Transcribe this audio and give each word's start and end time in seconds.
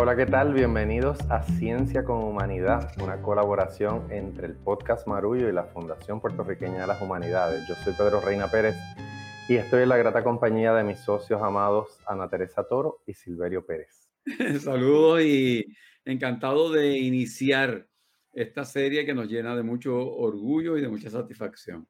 Hola, 0.00 0.14
¿qué 0.14 0.26
tal? 0.26 0.54
Bienvenidos 0.54 1.18
a 1.28 1.42
Ciencia 1.42 2.04
con 2.04 2.22
Humanidad, 2.22 2.92
una 3.02 3.20
colaboración 3.20 4.06
entre 4.12 4.46
el 4.46 4.54
podcast 4.54 5.08
Marullo 5.08 5.48
y 5.48 5.52
la 5.52 5.64
Fundación 5.64 6.20
Puertorriqueña 6.20 6.82
de 6.82 6.86
las 6.86 7.02
Humanidades. 7.02 7.66
Yo 7.66 7.74
soy 7.74 7.94
Pedro 7.94 8.20
Reina 8.20 8.48
Pérez 8.48 8.76
y 9.48 9.56
estoy 9.56 9.82
en 9.82 9.88
la 9.88 9.96
grata 9.96 10.22
compañía 10.22 10.72
de 10.72 10.84
mis 10.84 11.00
socios 11.00 11.42
amados 11.42 11.98
Ana 12.06 12.30
Teresa 12.30 12.62
Toro 12.62 13.02
y 13.06 13.14
Silverio 13.14 13.66
Pérez. 13.66 14.08
Saludos 14.60 15.22
y 15.22 15.66
encantado 16.04 16.70
de 16.70 16.96
iniciar 16.96 17.88
esta 18.32 18.64
serie 18.64 19.04
que 19.04 19.14
nos 19.14 19.26
llena 19.28 19.56
de 19.56 19.64
mucho 19.64 19.96
orgullo 19.98 20.78
y 20.78 20.80
de 20.80 20.88
mucha 20.88 21.10
satisfacción. 21.10 21.88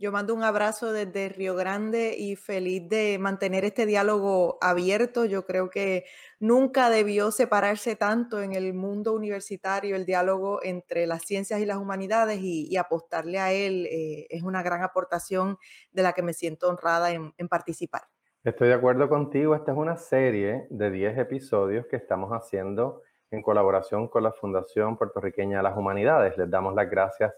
Yo 0.00 0.10
mando 0.12 0.34
un 0.34 0.42
abrazo 0.42 0.94
desde 0.94 1.28
Río 1.28 1.54
Grande 1.54 2.14
y 2.16 2.34
feliz 2.34 2.88
de 2.88 3.18
mantener 3.18 3.66
este 3.66 3.84
diálogo 3.84 4.56
abierto. 4.62 5.26
Yo 5.26 5.44
creo 5.44 5.68
que 5.68 6.06
nunca 6.38 6.88
debió 6.88 7.30
separarse 7.30 7.96
tanto 7.96 8.40
en 8.40 8.54
el 8.54 8.72
mundo 8.72 9.12
universitario 9.12 9.94
el 9.94 10.06
diálogo 10.06 10.60
entre 10.62 11.06
las 11.06 11.24
ciencias 11.24 11.60
y 11.60 11.66
las 11.66 11.76
humanidades 11.76 12.40
y, 12.40 12.74
apostarle 12.78 13.40
a 13.40 13.52
él 13.52 13.86
eh, 13.90 14.26
es 14.30 14.42
una 14.42 14.62
gran 14.62 14.82
aportación 14.82 15.58
de 15.92 16.02
la 16.02 16.14
que 16.14 16.22
me 16.22 16.32
siento 16.32 16.70
honrada 16.70 17.10
en, 17.12 17.34
en 17.36 17.48
participar. 17.48 18.04
Estoy 18.42 18.68
de 18.68 18.74
acuerdo 18.74 19.06
contigo. 19.10 19.54
Esta 19.54 19.72
es 19.72 19.76
una 19.76 19.98
serie 19.98 20.66
de 20.70 20.90
10 20.90 21.18
episodios 21.18 21.84
que 21.88 21.96
estamos 21.96 22.30
haciendo 22.30 23.02
en 23.30 23.42
colaboración 23.42 24.08
con 24.08 24.22
la 24.22 24.32
Fundación 24.32 24.96
Puertorriqueña 24.96 25.58
de 25.58 25.62
las 25.62 25.76
Humanidades. 25.76 26.38
Les 26.38 26.48
damos 26.48 26.74
las 26.74 26.88
gracias 26.88 27.34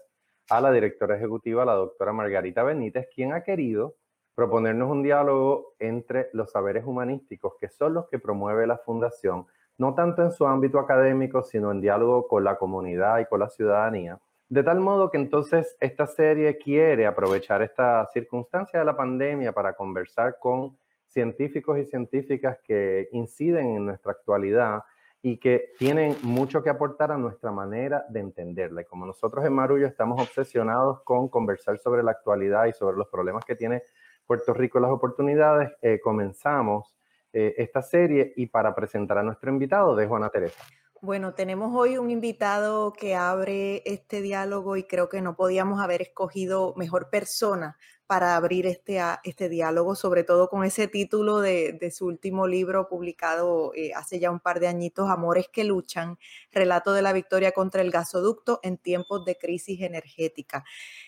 a 0.49 0.61
la 0.61 0.71
directora 0.71 1.15
ejecutiva, 1.15 1.65
la 1.65 1.73
doctora 1.73 2.13
Margarita 2.13 2.63
Benítez, 2.63 3.07
quien 3.13 3.33
ha 3.33 3.43
querido 3.43 3.95
proponernos 4.35 4.89
un 4.89 5.03
diálogo 5.03 5.75
entre 5.79 6.29
los 6.33 6.51
saberes 6.51 6.85
humanísticos, 6.85 7.53
que 7.59 7.69
son 7.69 7.93
los 7.93 8.07
que 8.09 8.19
promueve 8.19 8.65
la 8.65 8.77
Fundación, 8.77 9.45
no 9.77 9.93
tanto 9.93 10.23
en 10.23 10.31
su 10.31 10.45
ámbito 10.45 10.79
académico, 10.79 11.43
sino 11.43 11.71
en 11.71 11.81
diálogo 11.81 12.27
con 12.27 12.43
la 12.43 12.57
comunidad 12.57 13.19
y 13.19 13.25
con 13.25 13.39
la 13.39 13.49
ciudadanía. 13.49 14.19
De 14.49 14.63
tal 14.63 14.79
modo 14.79 15.09
que 15.09 15.17
entonces 15.17 15.75
esta 15.79 16.05
serie 16.05 16.57
quiere 16.57 17.05
aprovechar 17.05 17.61
esta 17.61 18.07
circunstancia 18.13 18.79
de 18.79 18.85
la 18.85 18.95
pandemia 18.95 19.51
para 19.51 19.73
conversar 19.73 20.37
con 20.39 20.77
científicos 21.07 21.77
y 21.79 21.85
científicas 21.85 22.57
que 22.63 23.07
inciden 23.11 23.75
en 23.75 23.85
nuestra 23.85 24.11
actualidad 24.11 24.83
y 25.25 25.37
que 25.37 25.71
tienen 25.79 26.17
mucho 26.21 26.61
que 26.61 26.69
aportar 26.69 27.13
a 27.13 27.17
nuestra 27.17 27.49
manera 27.49 28.05
de 28.09 28.19
entenderla. 28.19 28.81
Y 28.81 28.85
como 28.85 29.05
nosotros 29.05 29.45
en 29.45 29.53
Marullo 29.53 29.87
estamos 29.87 30.21
obsesionados 30.21 31.01
con 31.03 31.29
conversar 31.29 31.79
sobre 31.79 32.03
la 32.03 32.11
actualidad 32.11 32.65
y 32.65 32.73
sobre 32.73 32.97
los 32.97 33.07
problemas 33.07 33.45
que 33.45 33.55
tiene 33.55 33.83
Puerto 34.27 34.53
Rico, 34.53 34.81
las 34.81 34.91
oportunidades, 34.91 35.71
eh, 35.81 36.01
comenzamos 36.03 36.93
eh, 37.31 37.55
esta 37.57 37.81
serie 37.81 38.33
y 38.35 38.47
para 38.47 38.75
presentar 38.75 39.17
a 39.17 39.23
nuestro 39.23 39.49
invitado 39.49 39.95
dejo 39.95 40.15
a 40.15 40.17
Ana 40.17 40.29
Teresa. 40.29 40.61
Bueno, 41.01 41.33
tenemos 41.33 41.73
hoy 41.73 41.97
un 41.97 42.11
invitado 42.11 42.91
que 42.91 43.15
abre 43.15 43.81
este 43.85 44.21
diálogo 44.21 44.75
y 44.75 44.83
creo 44.83 45.07
que 45.07 45.21
no 45.21 45.37
podíamos 45.37 45.81
haber 45.81 46.01
escogido 46.01 46.73
mejor 46.75 47.09
persona 47.09 47.77
para 48.07 48.35
abrir 48.35 48.65
este, 48.67 48.99
este 49.23 49.49
diálogo, 49.49 49.95
sobre 49.95 50.23
todo 50.23 50.49
con 50.49 50.63
ese 50.63 50.87
título 50.87 51.39
de, 51.39 51.91
su 51.95 52.05
último 52.05 52.47
libro 52.47 52.87
publicado 52.87 53.71
eh, 53.75 53.93
hace 53.95 54.19
ya 54.19 54.31
un 54.31 54.39
par 54.39 54.59
de 54.59 54.67
añitos, 54.67 55.09
Amores 55.09 55.47
que 55.51 55.63
luchan, 55.63 56.17
relato 56.51 56.93
de 56.93 57.01
la 57.01 57.13
victoria 57.13 57.51
contra 57.51 57.81
el 57.81 57.91
gasoducto 57.91 58.59
en 58.63 58.77
tiempos 58.77 59.25
de 59.25 59.37
crisis 59.37 59.81
energética. 59.81 60.63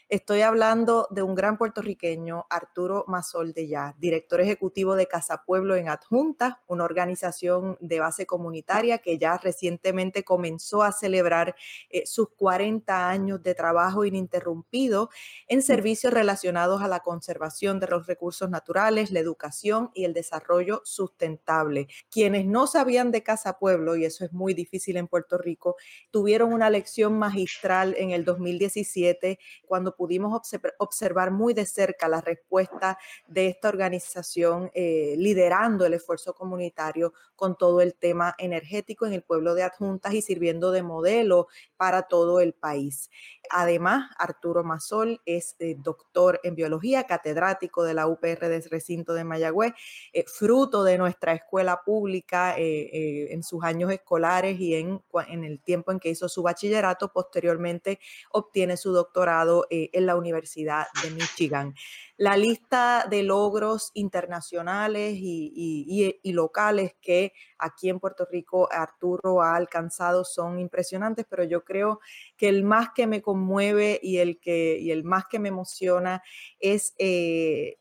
Estoy 0.07 0.41
hablando 0.41 1.07
de 1.09 1.23
un 1.23 1.33
gran 1.33 1.57
puertorriqueño, 1.57 2.45
Arturo 2.51 3.05
Mazol 3.07 3.53
de 3.53 3.67
Ya, 3.67 3.95
director 3.97 4.39
ejecutivo 4.39 4.95
de 4.95 5.07
Casa 5.07 5.41
Pueblo 5.47 5.75
en 5.75 5.89
Adjunta, 5.89 6.61
una 6.67 6.83
organización 6.83 7.75
de 7.81 7.99
base 7.99 8.27
comunitaria 8.27 8.99
que 8.99 9.17
ya 9.17 9.39
recientemente 9.39 10.23
comenzó 10.23 10.83
a 10.83 10.91
celebrar 10.91 11.55
eh, 11.89 12.05
sus 12.05 12.29
40 12.37 13.09
años 13.09 13.41
de 13.41 13.55
trabajo 13.55 14.05
ininterrumpido 14.05 15.09
en 15.47 15.63
servicios 15.63 16.13
relacionados 16.13 16.83
a 16.83 16.88
la 16.88 16.99
conservación 16.99 17.79
de 17.79 17.88
los 17.88 18.05
recursos 18.05 18.47
naturales, 18.47 19.09
la 19.09 19.21
educación 19.21 19.89
y 19.95 20.05
el 20.05 20.13
desarrollo 20.13 20.83
sustentable. 20.85 21.88
Quienes 22.11 22.45
no 22.45 22.67
sabían 22.67 23.09
de 23.09 23.23
Casa 23.23 23.57
Pueblo, 23.57 23.95
y 23.95 24.05
eso 24.05 24.23
es 24.23 24.31
muy 24.31 24.53
difícil 24.53 24.97
en 24.97 25.07
Puerto 25.07 25.39
Rico, 25.39 25.77
tuvieron 26.11 26.53
una 26.53 26.69
lección 26.69 27.17
magistral 27.17 27.95
en 27.97 28.11
el 28.11 28.23
2017 28.23 29.39
cuando 29.65 29.94
pudimos 29.95 30.39
observar 30.78 31.31
muy 31.31 31.53
de 31.53 31.66
cerca 31.66 32.07
la 32.07 32.22
respuesta 32.22 32.97
de 33.28 33.47
esta 33.47 33.69
organización 33.69 34.72
eh, 34.73 35.16
liderando 35.17 35.85
el 35.85 35.94
esfuerzo 35.94 36.33
comunitario 36.33 37.13
con 37.35 37.57
todo 37.57 37.81
el 37.81 37.95
tema 37.95 38.35
energético 38.38 39.06
en 39.06 39.13
el 39.13 39.22
pueblo 39.22 39.56
de 39.56 39.63
Adjuntas 39.63 40.13
y 40.13 40.22
sirviendo 40.22 40.72
de 40.72 40.83
modelo 40.83 41.47
para 41.78 42.03
todo 42.03 42.39
el 42.39 42.53
país. 42.53 43.09
Además, 43.50 44.09
Arturo 44.17 44.63
Mazol 44.63 45.22
es 45.25 45.56
eh, 45.59 45.75
doctor 45.78 46.39
en 46.44 46.56
biología, 46.56 47.06
catedrático 47.06 47.83
de 47.83 47.94
la 47.94 48.07
UPR 48.07 48.47
del 48.47 48.63
recinto 48.63 49.13
de 49.13 49.23
Mayagüez, 49.23 49.73
eh, 50.13 50.23
fruto 50.27 50.83
de 50.83 50.97
nuestra 50.97 51.33
escuela 51.33 51.81
pública 51.83 52.56
en 52.57 53.44
sus 53.44 53.63
años 53.63 53.91
escolares 53.91 54.59
y 54.59 54.75
en, 54.75 55.01
en, 55.27 55.44
el 55.44 55.62
tiempo 55.62 55.91
en 55.91 56.00
que 56.00 56.09
hizo 56.09 56.29
su 56.29 56.41
bachillerato. 56.41 57.12
Posteriormente 57.12 58.00
obtiene 58.31 58.77
su 58.77 58.91
doctorado 58.91 59.66
en 59.69 59.84
la 59.94 60.16
Universidad 60.16 60.85
de 61.03 61.12
Michigan. 61.12 61.73
La 62.18 62.38
lista 62.38 63.06
de 63.09 63.23
logros 63.23 63.91
internacionales 63.94 65.16
y, 65.18 66.31
locales 66.34 66.96
que 67.01 67.34
aquí 67.57 67.90
en 67.90 68.00
Puerto 68.00 68.25
Rico 68.29 68.69
Arturo 68.72 69.41
ha 69.41 69.56
alcanzado 69.56 70.24
son 70.24 70.59
impresionantes, 70.59 71.25
pero 71.29 71.44
yo 71.44 71.63
creo 71.63 72.00
que 72.38 72.50
el 72.50 72.63
más 72.63 72.90
que 72.94 73.07
me 73.07 73.22
conmueve 73.22 74.00
y 74.01 74.18
el, 74.18 74.40
que, 74.40 74.91
el 74.91 75.03
más 75.03 75.25
que 75.29 75.40
me 75.40 75.50
emociona 75.50 76.22
es 76.59 76.94
eh, 76.97 77.78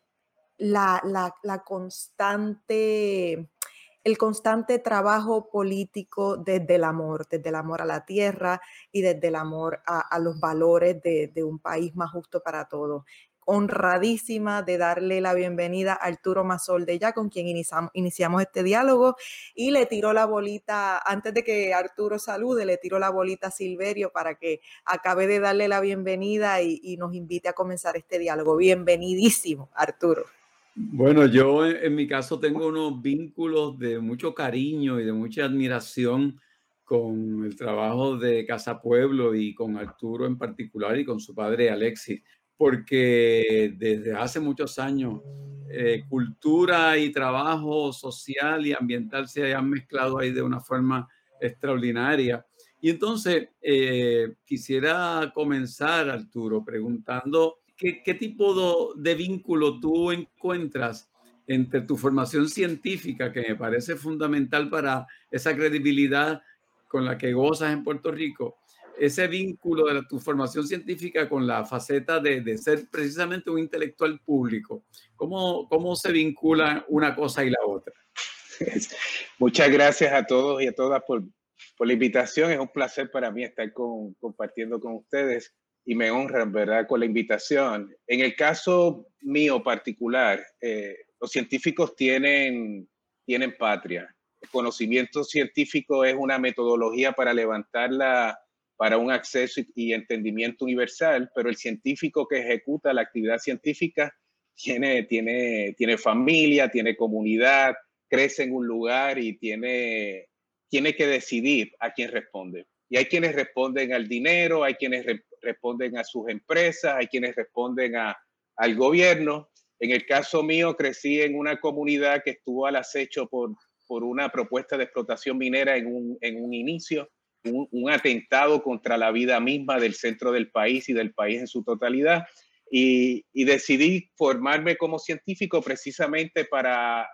la, 0.59 1.35
constante 1.65 3.51
el 4.05 4.19
constante 4.19 4.79
trabajo 4.79 5.49
político 5.49 6.37
desde 6.37 6.75
el 6.75 6.85
amor, 6.85 7.27
desde 7.29 7.49
el 7.49 7.55
amor 7.55 7.81
a 7.81 7.87
la 7.87 8.05
tierra 8.05 8.61
y 8.93 9.01
desde 9.01 9.29
el 9.29 9.35
amor 9.35 9.81
a, 9.87 10.19
los 10.19 10.39
valores 10.39 11.03
de, 11.03 11.43
un 11.43 11.59
país 11.59 11.97
más 11.97 12.11
justo 12.11 12.43
para 12.43 12.67
todos 12.69 13.03
honradísima 13.47 14.63
de 14.63 14.79
darle 14.79 15.21
la 15.21 15.35
bienvenida 15.35 15.93
a 15.93 16.07
Arturo 16.07 16.45
Mazol 16.45 16.87
de 16.87 16.99
ya, 16.99 17.13
con 17.13 17.29
quien 17.29 17.47
iniciamos, 17.47 17.91
iniciamos, 17.93 18.41
este 18.41 18.63
diálogo. 18.63 19.17
Y 19.55 19.71
le 19.71 19.85
tiró 19.85 20.15
la 20.15 20.25
bolita, 20.25 20.99
antes 20.99 21.35
de 21.35 21.45
que 21.45 21.75
Arturo 21.75 22.19
salude, 22.19 22.65
le 22.65 22.79
tiró 22.79 22.99
la 22.99 23.11
bolita 23.11 23.49
a 23.49 23.51
Silverio 23.51 24.13
para 24.13 24.37
que 24.37 24.63
acabe 24.87 25.27
de 25.27 25.41
darle 25.41 25.69
la 25.69 25.81
bienvenida 25.81 26.63
y 26.63 26.97
nos 26.97 27.13
invite 27.15 27.51
a 27.51 27.53
comenzar 27.53 27.99
este 27.99 28.19
diálogo. 28.19 28.57
Bienvenidísimo, 28.57 29.69
Arturo. 29.75 30.25
Bueno, 30.77 31.27
yo 31.27 31.65
en, 31.65 31.95
mi 31.95 32.09
caso 32.09 32.41
tengo 32.41 32.67
unos 32.67 33.01
vínculos 33.01 33.79
de 33.79 34.01
mucho 34.01 34.35
cariño 34.35 34.99
y 34.99 35.05
de 35.05 35.13
mucha 35.13 35.45
admiración 35.45 36.41
con 36.83 37.45
el 37.45 37.55
trabajo 37.55 38.17
de 38.17 38.45
Casa 38.45 38.81
Pueblo 38.81 39.37
y 39.37 39.55
con 39.55 39.77
Arturo 39.77 40.27
en 40.27 40.37
particular 40.37 40.99
y 40.99 41.05
con 41.05 41.21
su 41.21 41.33
padre 41.33 41.71
Alexis, 41.71 42.21
porque 42.57 43.73
desde 43.77 44.15
hace 44.15 44.41
muchos 44.41 44.81
años 44.81 45.21
eh, 45.71 46.05
cultura 46.09 46.99
y 46.99 47.13
trabajo 47.13 47.93
social 47.93 48.67
y 48.67 48.73
ambiental 48.73 49.29
se 49.29 49.55
han 49.55 49.71
mezclado 49.71 50.19
ahí 50.19 50.33
de 50.33 50.43
una 50.43 50.61
forma 50.61 51.09
extraordinaria. 51.41 52.45
Y 52.81 52.91
entonces 52.91 53.49
eh, 53.63 54.35
quisiera 54.45 55.31
comenzar, 55.33 56.11
Arturo, 56.11 56.65
preguntando 56.65 57.61
¿qué, 57.77 58.15
tipo 58.15 58.95
de, 58.95 59.15
vínculo 59.15 59.81
tú 59.81 60.11
encuentras 60.13 61.11
entre 61.47 61.83
tu 61.83 61.97
formación 61.97 62.49
científica, 62.49 63.33
que 63.33 63.43
me 63.43 63.57
parece 63.57 63.97
fundamental 63.97 64.71
para 64.71 65.07
esa 65.31 65.55
credibilidad 65.55 66.43
con 66.89 67.05
la 67.05 67.19
que 67.19 67.33
gozas 67.33 67.73
en 67.73 67.85
Puerto 67.85 68.11
Rico, 68.11 68.57
ese 68.99 69.27
vínculo 69.27 69.93
de 69.93 70.03
tu 70.09 70.21
formación 70.21 70.67
científica 70.67 71.29
con 71.29 71.47
la 71.47 71.65
faceta 71.65 72.21
de, 72.21 72.57
ser 72.57 72.89
precisamente 72.91 73.51
un 73.51 73.59
intelectual 73.59 74.21
público? 74.21 74.85
¿Cómo, 75.17 75.69
¿Cómo 75.69 75.97
se 75.97 76.13
vincula 76.13 76.85
una 76.89 77.15
cosa 77.15 77.45
y 77.45 77.51
la 77.51 77.59
otra? 77.67 77.93
Muchas 79.39 79.71
gracias 79.71 80.13
a 80.13 80.25
todos 80.25 80.63
y 80.63 80.69
a 80.69 80.75
todas 80.75 81.03
por, 81.03 81.25
por 81.77 81.87
la 81.87 81.93
invitación. 81.93 82.53
Es 82.53 82.59
un 82.59 82.69
placer 82.69 83.11
para 83.11 83.31
mí 83.31 83.43
estar 83.43 83.71
con, 83.73 84.15
compartiendo 84.15 84.81
con 84.81 84.95
ustedes 84.95 85.53
y 85.85 85.95
me 85.95 86.11
honran, 86.11 86.53
¿verdad?, 86.53 86.87
con 86.87 87.01
la 87.01 87.07
invitación. 87.07 87.95
En 88.07 88.21
el 88.21 88.35
caso 88.35 89.07
mío 89.21 89.63
particular, 89.63 90.45
eh, 90.61 90.97
los 91.21 91.31
científicos 91.31 91.95
tienen, 91.95 92.89
tienen 93.25 93.57
patria. 93.57 94.15
El 94.41 94.49
conocimiento 94.49 95.25
científico 95.25 96.05
es 96.05 96.15
una 96.15 96.39
metodología 96.39 97.13
para 97.13 97.33
levantarla 97.33 98.39
para 98.77 98.99
un 98.99 99.11
acceso 99.11 99.61
y, 99.75 99.93
entendimiento 99.93 100.65
universal, 100.65 101.31
pero 101.35 101.49
el 101.49 101.57
científico 101.57 102.27
que 102.27 102.41
ejecuta 102.41 102.93
la 102.93 103.03
actividad 103.03 103.39
científica 103.39 104.15
tiene, 104.55 105.05
tiene, 105.05 105.75
tiene 105.77 105.97
familia, 105.97 106.69
tiene 106.69 106.97
comunidad, 106.97 107.75
crece 108.09 108.45
en 108.45 108.53
un 108.53 108.67
lugar 108.67 109.19
y 109.19 109.39
tiene, 109.39 110.29
tiene 110.69 110.95
que 110.95 111.07
decidir 111.07 111.73
a 111.81 111.93
quién 111.93 112.11
responde. 112.11 112.67
Y 112.89 112.97
hay 112.97 113.07
quienes 113.07 113.35
responden 113.35 113.93
al 113.93 114.09
dinero, 114.09 114.65
hay 114.65 114.75
quienes 114.75 115.07
responden 115.45 115.97
a 115.97 116.05
sus 116.05 116.29
empresas, 116.29 116.95
hay 116.97 117.07
quienes 117.07 117.37
responden 117.37 117.97
a, 117.97 118.17
al 118.57 118.75
gobierno. 118.75 119.51
En 119.79 119.91
el 119.91 120.07
caso 120.07 120.43
mío, 120.43 120.77
crecí 120.77 121.21
en 121.21 121.37
una 121.37 121.61
comunidad 121.61 122.23
que 122.25 122.31
estuvo 122.31 122.67
al 122.67 122.77
acecho 122.77 123.29
por, 123.29 123.55
por 123.87 124.05
una 124.05 124.31
propuesta 124.31 124.77
de 124.77 124.85
explotación 124.85 125.39
minera 125.39 125.77
en 125.77 125.87
un, 125.87 126.19
en 126.21 126.43
un 126.43 126.55
inicio, 126.55 127.11
un, 127.45 127.69
un, 127.71 127.91
atentado 127.91 128.63
contra 128.63 128.97
la 128.97 129.11
vida 129.11 129.39
misma 129.41 129.79
del 129.79 129.95
centro 129.95 130.33
del 130.33 130.51
país 130.51 130.89
y 130.89 130.93
del 130.93 131.13
país 131.13 131.41
en 131.41 131.47
su 131.47 131.63
totalidad. 131.63 132.25
Y, 132.71 133.27
y 133.33 133.45
decidí 133.45 134.11
formarme 134.17 134.77
como 134.77 134.99
científico 134.99 135.61
precisamente 135.61 136.45
para, 136.45 137.09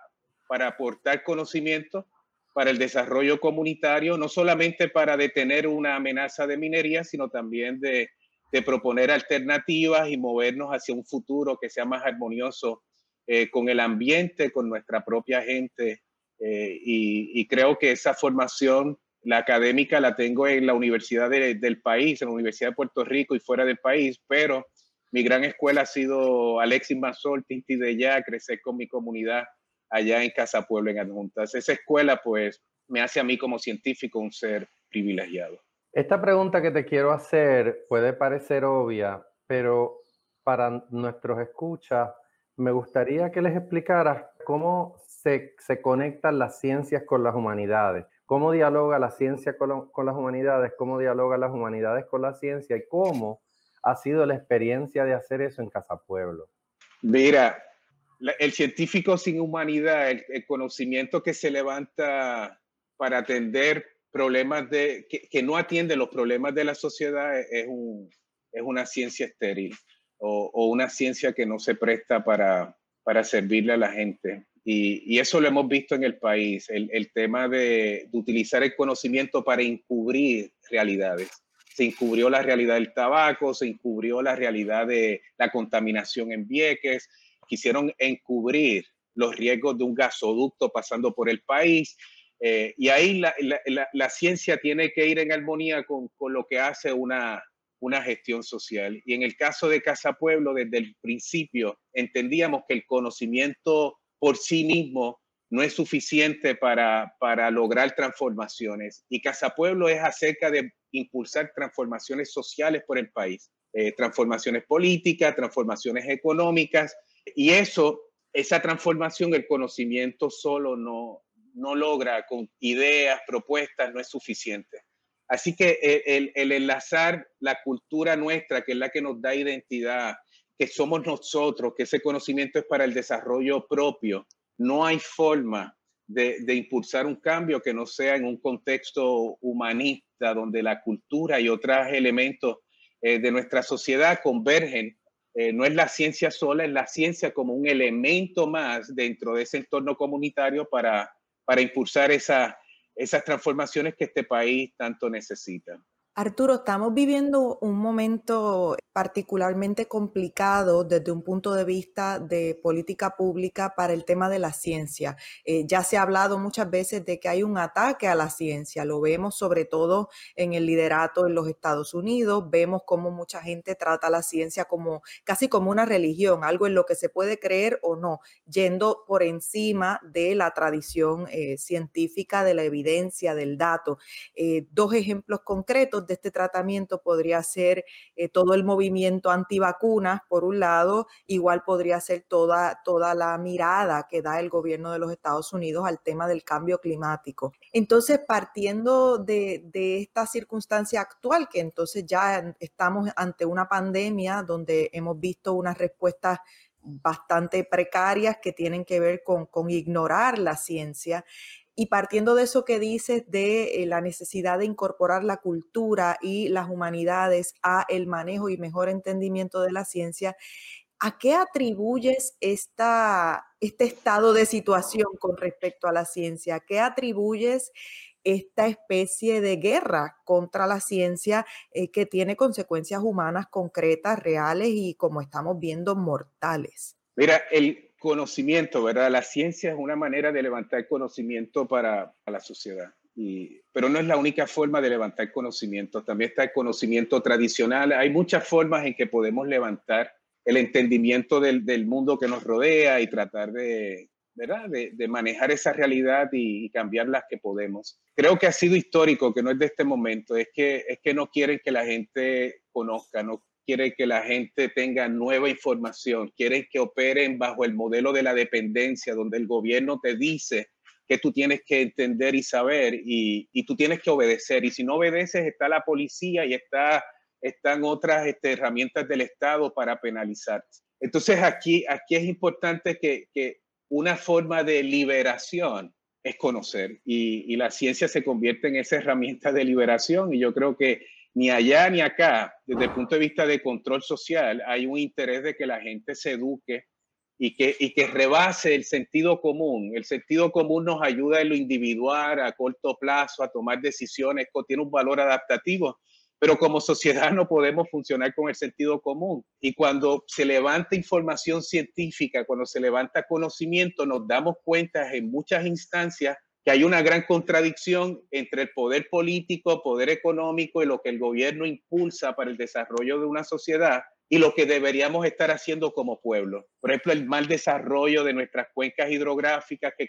para 0.47 0.67
aportar 0.67 1.23
conocimiento 1.23 2.07
para 2.53 2.71
el 2.71 2.77
desarrollo 2.77 3.39
comunitario, 3.39 4.17
no 4.17 4.27
solamente 4.27 4.89
para 4.89 5.17
detener 5.17 5.67
una 5.67 5.95
amenaza 5.95 6.47
de 6.47 6.57
minería, 6.57 7.03
sino 7.03 7.29
también 7.29 7.79
de, 7.79 8.09
de 8.51 8.61
proponer 8.61 9.11
alternativas 9.11 10.09
y 10.09 10.17
movernos 10.17 10.69
hacia 10.71 10.93
un 10.93 11.05
futuro 11.05 11.57
que 11.59 11.69
sea 11.69 11.85
más 11.85 12.03
armonioso 12.05 12.83
eh, 13.27 13.49
con 13.49 13.69
el 13.69 13.79
ambiente, 13.79 14.51
con 14.51 14.67
nuestra 14.67 15.05
propia 15.05 15.41
gente. 15.41 16.01
Eh, 16.39 16.79
y, 16.83 17.47
creo 17.47 17.77
que 17.77 17.91
esa 17.91 18.13
formación, 18.13 18.97
la 19.21 19.37
académica, 19.37 19.99
la 19.99 20.15
tengo 20.15 20.47
en 20.47 20.65
la 20.65 20.73
universidad 20.73 21.29
de, 21.29 21.55
del 21.55 21.81
país, 21.81 22.21
en 22.21 22.29
la 22.29 22.33
Universidad 22.33 22.71
de 22.71 22.75
Puerto 22.75 23.03
Rico 23.03 23.35
y 23.35 23.39
fuera 23.39 23.63
del 23.63 23.77
país, 23.77 24.19
pero 24.27 24.65
mi 25.11 25.23
gran 25.23 25.43
escuela 25.43 25.81
ha 25.81 25.85
sido 25.85 26.59
Alexis 26.59 26.97
Mazol, 26.97 27.45
Tinti 27.45 27.75
de 27.75 27.95
Ya, 27.95 28.21
crecer 28.23 28.59
con 28.61 28.77
mi 28.77 28.87
comunidad 28.87 29.43
allá 29.89 30.23
en 30.23 30.31
Casa 30.31 30.63
Pueblo, 30.63 30.89
en 30.89 30.99
Adjuntas. 30.99 31.53
Esa 31.53 31.73
escuela, 31.73 32.19
pues, 32.23 32.63
me 32.87 33.01
hace 33.01 33.19
a 33.19 33.23
mí 33.23 33.37
como 33.37 33.59
científico 33.59 34.19
un 34.19 34.31
ser 34.31 34.67
privilegiado. 34.89 35.61
Esta 35.93 36.21
pregunta 36.21 36.61
que 36.61 36.71
te 36.71 36.85
quiero 36.85 37.11
hacer 37.11 37.85
puede 37.89 38.13
parecer 38.13 38.63
obvia, 38.63 39.25
pero 39.45 40.03
para 40.43 40.85
nuestros 40.89 41.39
escuchas, 41.39 42.11
me 42.55 42.71
gustaría 42.71 43.31
que 43.31 43.41
les 43.41 43.55
explicaras 43.55 44.25
cómo 44.45 44.95
se, 45.05 45.53
conectan 45.81 46.39
las 46.39 46.59
ciencias 46.59 47.03
con 47.03 47.23
las 47.23 47.35
humanidades, 47.35 48.05
cómo 48.25 48.51
dialoga 48.51 48.99
la 48.99 49.11
ciencia 49.11 49.57
con, 49.57 49.91
las 50.05 50.15
humanidades, 50.15 50.73
cómo 50.77 50.97
dialoga 50.97 51.37
las 51.37 51.51
humanidades 51.51 52.05
con 52.05 52.21
la 52.21 52.33
ciencia 52.33 52.75
y 52.77 52.87
cómo 52.87 53.41
ha 53.83 53.95
sido 53.95 54.25
la 54.25 54.35
experiencia 54.35 55.05
de 55.05 55.13
hacer 55.13 55.41
eso 55.41 55.61
en 55.61 55.69
Casa 55.69 55.97
Pueblo. 55.97 56.49
Mira, 57.01 57.61
el 58.39 58.51
científico 58.51 59.17
sin 59.17 59.39
humanidad, 59.39 60.09
el, 60.09 60.45
conocimiento 60.45 61.23
que 61.23 61.33
se 61.33 61.51
levanta 61.51 62.59
para 62.97 63.19
atender 63.19 63.90
problemas 64.11 64.69
de, 64.69 65.07
que, 65.07 65.43
no 65.43 65.57
atiende 65.57 65.95
los 65.95 66.09
problemas 66.09 66.53
de 66.53 66.63
la 66.63 66.75
sociedad 66.75 67.39
es, 67.39 67.67
un, 67.67 68.09
es 68.51 68.61
una 68.61 68.85
ciencia 68.85 69.25
estéril 69.25 69.75
o, 70.17 70.67
una 70.67 70.89
ciencia 70.89 71.33
que 71.33 71.45
no 71.45 71.57
se 71.57 71.75
presta 71.75 72.23
para, 72.23 72.77
para 73.03 73.23
servirle 73.23 73.73
a 73.73 73.77
la 73.77 73.91
gente. 73.91 74.45
Y, 74.63 75.15
y, 75.15 75.19
eso 75.19 75.41
lo 75.41 75.47
hemos 75.47 75.67
visto 75.67 75.95
en 75.95 76.03
el 76.03 76.19
país, 76.19 76.69
el, 76.69 76.89
el 76.93 77.11
tema 77.11 77.47
de, 77.47 78.07
de, 78.11 78.17
utilizar 78.17 78.61
el 78.61 78.75
conocimiento 78.75 79.43
para 79.43 79.63
encubrir 79.63 80.51
realidades. 80.69 81.29
Se 81.73 81.85
encubrió 81.85 82.29
la 82.29 82.43
realidad 82.43 82.75
del 82.75 82.93
tabaco, 82.93 83.55
se 83.55 83.65
encubrió 83.65 84.21
la 84.21 84.35
realidad 84.35 84.85
de 84.85 85.21
la 85.37 85.51
contaminación 85.51 86.31
en 86.31 86.47
Vieques, 86.47 87.09
quisieron 87.47 87.91
encubrir 87.97 88.85
los 89.15 89.35
riesgos 89.35 89.77
de 89.77 89.83
un 89.83 89.95
gasoducto 89.95 90.69
pasando 90.69 91.13
por 91.13 91.29
el 91.29 91.41
país. 91.41 91.97
Eh, 92.43 92.73
y 92.75 92.89
ahí 92.89 93.19
la, 93.19 93.35
la, 93.93 94.09
ciencia 94.09 94.57
tiene 94.57 94.91
que 94.91 95.07
ir 95.07 95.19
en 95.19 95.31
armonía 95.31 95.83
con, 95.83 96.09
con 96.17 96.33
lo 96.33 96.47
que 96.47 96.59
hace 96.59 96.91
una, 96.91 97.43
una 97.79 98.01
gestión 98.01 98.43
social. 98.43 99.01
Y 99.05 99.13
en 99.13 99.21
el 99.21 99.35
caso 99.35 99.69
de 99.69 99.81
Casa 99.81 100.13
Pueblo, 100.13 100.53
desde 100.53 100.79
el 100.79 100.95
principio 101.01 101.79
entendíamos 101.93 102.63
que 102.67 102.73
el 102.75 102.85
conocimiento 102.85 103.99
por 104.19 104.37
sí 104.37 104.63
mismo 104.63 105.19
no 105.51 105.61
es 105.61 105.73
suficiente 105.73 106.55
para, 106.55 107.13
para 107.19 107.51
lograr 107.51 107.93
transformaciones. 107.93 109.05
Y 109.09 109.21
Casa 109.21 109.49
Pueblo 109.49 109.89
es 109.89 109.99
acerca 109.99 110.49
de 110.49 110.71
impulsar 110.91 111.51
transformaciones 111.53 112.31
sociales 112.31 112.83
por 112.87 112.97
el 112.97 113.11
país, 113.11 113.51
eh, 113.73 113.91
transformaciones 113.91 114.63
políticas, 114.65 115.35
transformaciones 115.35 116.07
económicas, 116.07 116.95
y 117.35 117.49
eso, 117.49 118.01
esa 118.33 118.61
transformación, 118.61 119.33
el 119.33 119.45
conocimiento 119.45 120.29
solo 120.29 120.77
no, 120.77 121.21
no 121.53 121.75
logra 121.75 122.25
con 122.25 122.49
ideas, 122.59 123.21
propuestas, 123.27 123.93
no 123.93 123.99
es 123.99 124.07
suficiente. 124.07 124.83
Así 125.27 125.55
que 125.55 125.79
el, 126.05 126.31
el, 126.35 126.51
enlazar 126.51 127.27
la 127.39 127.61
cultura 127.63 128.15
nuestra, 128.15 128.63
que 128.63 128.73
es 128.73 128.77
la 128.77 128.89
que 128.89 129.01
nos 129.01 129.21
da 129.21 129.33
identidad, 129.33 130.15
que 130.57 130.67
somos 130.67 131.05
nosotros, 131.05 131.73
que 131.75 131.83
ese 131.83 132.01
conocimiento 132.01 132.59
es 132.59 132.65
para 132.65 132.83
el 132.83 132.93
desarrollo 132.93 133.65
propio, 133.67 134.27
no 134.57 134.85
hay 134.85 134.99
forma 134.99 135.75
de, 136.05 136.41
de 136.41 136.55
impulsar 136.55 137.05
un 137.05 137.15
cambio 137.15 137.61
que 137.61 137.73
no 137.73 137.85
sea 137.85 138.15
en 138.15 138.25
un 138.25 138.37
contexto 138.37 139.37
humanista, 139.39 140.33
donde 140.33 140.61
la 140.61 140.81
cultura 140.81 141.39
y 141.39 141.49
otros 141.49 141.87
elementos 141.91 142.57
eh, 143.01 143.19
de 143.19 143.31
nuestra 143.31 143.63
sociedad 143.63 144.19
convergen 144.21 144.97
eh, 145.33 145.53
no 145.53 145.63
es 145.63 145.73
la 145.73 145.87
ciencia 145.87 146.29
sola, 146.29 146.65
es 146.65 146.71
la 146.71 146.87
ciencia 146.87 147.33
como 147.33 147.53
un 147.53 147.67
elemento 147.67 148.47
más 148.47 148.93
dentro 148.93 149.33
de 149.33 149.43
ese 149.43 149.57
entorno 149.57 149.95
comunitario 149.95 150.67
para, 150.69 151.09
para 151.45 151.61
impulsar 151.61 152.11
esa, 152.11 152.57
esas 152.95 153.23
transformaciones 153.23 153.95
que 153.95 154.05
este 154.05 154.23
país 154.23 154.71
tanto 154.77 155.09
necesita. 155.09 155.81
Arturo, 156.15 156.55
estamos 156.55 156.93
viviendo 156.93 157.57
un 157.61 157.77
momento 157.77 158.75
particularmente 158.91 159.87
complicado 159.87 160.83
desde 160.83 161.09
un 161.13 161.21
punto 161.21 161.53
de 161.53 161.63
vista 161.63 162.19
de 162.19 162.59
política 162.61 163.15
pública 163.15 163.73
para 163.75 163.93
el 163.93 164.03
tema 164.03 164.27
de 164.27 164.39
la 164.39 164.51
ciencia. 164.51 165.15
Eh, 165.45 165.65
ya 165.65 165.83
se 165.83 165.97
ha 165.97 166.01
hablado 166.01 166.37
muchas 166.37 166.69
veces 166.69 167.05
de 167.05 167.17
que 167.19 167.29
hay 167.29 167.43
un 167.43 167.57
ataque 167.57 168.09
a 168.09 168.15
la 168.15 168.29
ciencia, 168.29 168.83
lo 168.83 168.99
vemos 168.99 169.35
sobre 169.37 169.63
todo 169.63 170.09
en 170.35 170.53
el 170.53 170.65
liderato 170.65 171.25
en 171.27 171.35
los 171.35 171.47
Estados 171.47 171.93
Unidos, 171.93 172.49
vemos 172.49 172.81
cómo 172.85 173.11
mucha 173.11 173.41
gente 173.41 173.75
trata 173.75 174.09
la 174.09 174.21
ciencia 174.21 174.65
como 174.65 175.03
casi 175.23 175.47
como 175.47 175.71
una 175.71 175.85
religión, 175.85 176.43
algo 176.43 176.67
en 176.67 176.75
lo 176.75 176.85
que 176.85 176.95
se 176.95 177.07
puede 177.07 177.39
creer 177.39 177.79
o 177.83 177.95
no, 177.95 178.19
yendo 178.45 179.05
por 179.07 179.23
encima 179.23 180.01
de 180.03 180.35
la 180.35 180.51
tradición 180.51 181.27
eh, 181.31 181.57
científica, 181.57 182.43
de 182.43 182.53
la 182.53 182.63
evidencia, 182.63 183.33
del 183.35 183.57
dato. 183.57 183.97
Eh, 184.35 184.67
dos 184.71 184.93
ejemplos 184.93 185.39
concretos 185.45 186.00
de 186.05 186.13
este 186.15 186.31
tratamiento 186.31 187.01
podría 187.01 187.41
ser 187.43 187.85
eh, 188.15 188.29
todo 188.29 188.53
el 188.53 188.63
movimiento 188.63 189.29
antivacunas, 189.29 190.21
por 190.27 190.43
un 190.43 190.59
lado, 190.59 191.07
igual 191.27 191.63
podría 191.63 191.99
ser 191.99 192.25
toda, 192.27 192.81
toda 192.83 193.13
la 193.15 193.37
mirada 193.37 194.07
que 194.09 194.21
da 194.21 194.39
el 194.39 194.49
gobierno 194.49 194.91
de 194.91 194.99
los 194.99 195.11
Estados 195.11 195.53
Unidos 195.53 195.85
al 195.85 195.99
tema 195.99 196.27
del 196.27 196.43
cambio 196.43 196.79
climático. 196.79 197.53
Entonces, 197.71 198.19
partiendo 198.27 199.17
de, 199.17 199.63
de 199.65 200.01
esta 200.01 200.25
circunstancia 200.25 201.01
actual, 201.01 201.47
que 201.49 201.59
entonces 201.59 202.05
ya 202.05 202.55
estamos 202.59 203.09
ante 203.15 203.45
una 203.45 203.67
pandemia 203.67 204.43
donde 204.43 204.89
hemos 204.93 205.19
visto 205.19 205.53
unas 205.53 205.77
respuestas 205.77 206.39
bastante 206.83 207.63
precarias 207.63 208.37
que 208.41 208.53
tienen 208.53 208.85
que 208.85 208.99
ver 208.99 209.23
con, 209.23 209.45
con 209.45 209.69
ignorar 209.69 210.39
la 210.39 210.55
ciencia. 210.55 211.23
Y 211.81 211.87
partiendo 211.87 212.35
de 212.35 212.43
eso 212.43 212.63
que 212.63 212.77
dices 212.77 213.23
de 213.25 213.81
eh, 213.81 213.87
la 213.87 214.01
necesidad 214.01 214.59
de 214.59 214.65
incorporar 214.65 215.23
la 215.23 215.37
cultura 215.37 216.19
y 216.21 216.47
las 216.47 216.69
humanidades 216.69 217.55
a 217.63 217.87
el 217.89 218.05
manejo 218.05 218.49
y 218.49 218.57
mejor 218.57 218.87
entendimiento 218.87 219.61
de 219.61 219.71
la 219.71 219.83
ciencia, 219.83 220.37
¿a 220.99 221.17
qué 221.17 221.33
atribuyes 221.33 222.37
esta, 222.39 223.47
este 223.59 223.85
estado 223.85 224.33
de 224.33 224.45
situación 224.45 225.07
con 225.19 225.37
respecto 225.37 225.87
a 225.87 225.91
la 225.91 226.05
ciencia? 226.05 226.57
¿A 226.57 226.59
qué 226.59 226.79
atribuyes 226.79 227.71
esta 228.23 228.67
especie 228.67 229.41
de 229.41 229.55
guerra 229.55 230.17
contra 230.23 230.67
la 230.67 230.81
ciencia 230.81 231.47
eh, 231.71 231.89
que 231.89 232.05
tiene 232.05 232.35
consecuencias 232.35 233.01
humanas 233.01 233.47
concretas, 233.47 234.19
reales 234.19 234.69
y, 234.69 234.93
como 234.93 235.19
estamos 235.19 235.57
viendo, 235.57 235.95
mortales? 235.95 236.95
Mira, 237.15 237.41
el, 237.49 237.90
conocimiento, 238.01 238.83
¿verdad? 238.83 239.11
La 239.11 239.21
ciencia 239.21 239.69
es 239.69 239.75
una 239.77 239.95
manera 239.95 240.31
de 240.31 240.41
levantar 240.41 240.87
conocimiento 240.87 241.67
para, 241.67 242.11
para 242.23 242.39
la 242.39 242.43
sociedad. 242.43 242.91
Y, 243.15 243.61
pero 243.71 243.89
no 243.89 243.99
es 243.99 244.07
la 244.07 244.17
única 244.17 244.47
forma 244.47 244.81
de 244.81 244.89
levantar 244.89 245.31
conocimiento. 245.31 246.03
También 246.03 246.31
está 246.31 246.43
el 246.45 246.51
conocimiento 246.51 247.21
tradicional. 247.21 247.91
Hay 247.91 248.09
muchas 248.09 248.47
formas 248.47 248.87
en 248.87 248.95
que 248.95 249.05
podemos 249.05 249.47
levantar 249.47 250.11
el 250.43 250.57
entendimiento 250.57 251.39
del, 251.39 251.85
mundo 251.85 252.17
que 252.17 252.27
nos 252.27 252.43
rodea 252.43 252.99
y 253.01 253.07
tratar 253.07 253.51
de, 253.51 254.09
¿verdad? 254.33 254.67
De, 254.67 255.07
manejar 255.07 255.51
esa 255.51 255.71
realidad 255.71 256.27
y, 256.31 256.65
y, 256.65 256.71
cambiar 256.71 257.07
las 257.07 257.25
que 257.29 257.37
podemos. 257.37 258.01
Creo 258.15 258.39
que 258.39 258.47
ha 258.47 258.51
sido 258.51 258.75
histórico, 258.75 259.31
que 259.31 259.43
no 259.43 259.51
es 259.51 259.59
de 259.59 259.67
este 259.67 259.83
momento, 259.83 260.35
es 260.35 260.47
que, 260.51 260.85
es 260.87 260.99
que 261.03 261.13
no 261.13 261.27
quieren 261.27 261.61
que 261.63 261.69
la 261.69 261.85
gente 261.85 262.63
conozca, 262.71 263.21
no, 263.21 263.43
quiere 263.65 263.93
que 263.93 264.05
la 264.05 264.23
gente 264.23 264.69
tenga 264.69 265.07
nueva 265.07 265.49
información, 265.49 266.31
quieren 266.35 266.67
que 266.69 266.79
operen 266.79 267.37
bajo 267.37 267.65
el 267.65 267.73
modelo 267.73 268.13
de 268.13 268.23
la 268.23 268.33
dependencia, 268.33 269.15
donde 269.15 269.37
el 269.37 269.47
gobierno 269.47 269.99
te 270.01 270.15
dice 270.15 270.69
que 271.07 271.17
tú 271.17 271.33
tienes 271.33 271.61
que 271.65 271.81
entender 271.81 272.35
y 272.35 272.43
saber 272.43 272.93
y, 272.93 273.49
y, 273.51 273.65
tú 273.65 273.75
tienes 273.75 274.01
que 274.01 274.09
obedecer. 274.09 274.63
Y 274.63 274.71
si 274.71 274.83
no 274.83 274.95
obedeces, 274.95 275.45
está 275.45 275.67
la 275.67 275.81
policía 275.81 276.45
y 276.45 276.53
está, 276.53 277.03
están 277.41 277.83
otras 277.83 278.25
este, 278.27 278.53
herramientas 278.53 279.07
del 279.09 279.19
Estado 279.19 279.73
para 279.73 279.99
penalizarte. 279.99 280.77
Entonces 281.01 281.41
aquí, 281.41 281.83
aquí 281.89 282.15
es 282.15 282.23
importante 282.23 282.97
que, 282.97 283.25
que 283.33 283.59
una 283.89 284.15
forma 284.15 284.63
de 284.63 284.83
liberación 284.83 285.93
es 286.23 286.37
conocer 286.37 287.01
y, 287.03 287.51
y, 287.51 287.57
la 287.57 287.71
ciencia 287.71 288.07
se 288.07 288.23
convierte 288.23 288.69
en 288.69 288.77
esa 288.77 288.97
herramienta 288.97 289.51
de 289.51 289.65
liberación 289.65 290.33
y 290.33 290.39
yo 290.39 290.53
creo 290.53 290.77
que 290.77 291.05
ni 291.33 291.49
allá 291.49 291.89
ni 291.89 292.01
acá, 292.01 292.53
desde 292.65 292.85
el 292.85 292.93
punto 292.93 293.15
de 293.15 293.21
vista 293.21 293.45
de 293.45 293.61
control 293.61 294.01
social, 294.01 294.61
hay 294.65 294.85
un 294.85 294.97
interés 294.97 295.43
de 295.43 295.55
que 295.55 295.65
la 295.65 295.79
gente 295.79 296.15
se 296.15 296.31
eduque 296.31 296.85
y 297.37 297.55
que, 297.55 297.75
y 297.79 297.93
que 297.93 298.07
rebase 298.07 298.75
el 298.75 298.83
sentido 298.83 299.39
común. 299.39 299.91
El 299.95 300.05
sentido 300.05 300.51
común 300.51 300.85
nos 300.85 301.01
ayuda 301.01 301.41
en 301.41 301.49
lo 301.49 301.55
individual, 301.55 302.39
a 302.39 302.51
corto 302.51 302.97
plazo, 302.99 303.43
a 303.43 303.51
tomar 303.51 303.81
decisiones, 303.81 304.47
tiene 304.67 304.83
un 304.83 304.91
valor 304.91 305.19
adaptativo, 305.19 305.99
pero 306.37 306.57
como 306.57 306.81
sociedad 306.81 307.31
no 307.31 307.47
podemos 307.47 307.87
funcionar 307.89 308.35
con 308.35 308.49
el 308.49 308.55
sentido 308.55 309.01
común. 309.01 309.43
Y 309.59 309.73
cuando 309.73 310.23
se 310.27 310.43
levanta 310.43 310.95
información 310.95 311.63
científica, 311.63 312.45
cuando 312.45 312.65
se 312.65 312.79
levanta 312.79 313.23
conocimiento, 313.23 314.05
nos 314.05 314.27
damos 314.27 314.55
cuenta 314.63 315.13
en 315.13 315.31
muchas 315.31 315.65
instancias 315.65 316.37
que 316.63 316.71
hay 316.71 316.83
una 316.83 317.01
gran 317.01 317.23
contradicción 317.23 318.21
entre 318.29 318.63
el 318.63 318.69
poder 318.69 319.07
político, 319.09 319.81
poder 319.81 320.09
económico 320.09 320.83
y 320.83 320.85
lo 320.85 321.01
que 321.01 321.09
el 321.09 321.19
gobierno 321.19 321.65
impulsa 321.65 322.33
para 322.33 322.51
el 322.51 322.57
desarrollo 322.57 323.19
de 323.19 323.25
una 323.25 323.43
sociedad 323.43 324.03
y 324.29 324.37
lo 324.37 324.53
que 324.53 324.65
deberíamos 324.65 325.25
estar 325.25 325.51
haciendo 325.51 325.91
como 325.91 326.21
pueblo. 326.21 326.65
Por 326.79 326.91
ejemplo, 326.91 327.11
el 327.11 327.25
mal 327.25 327.47
desarrollo 327.47 328.23
de 328.23 328.33
nuestras 328.33 328.67
cuencas 328.73 329.11
hidrográficas 329.11 329.93
que 329.97 330.07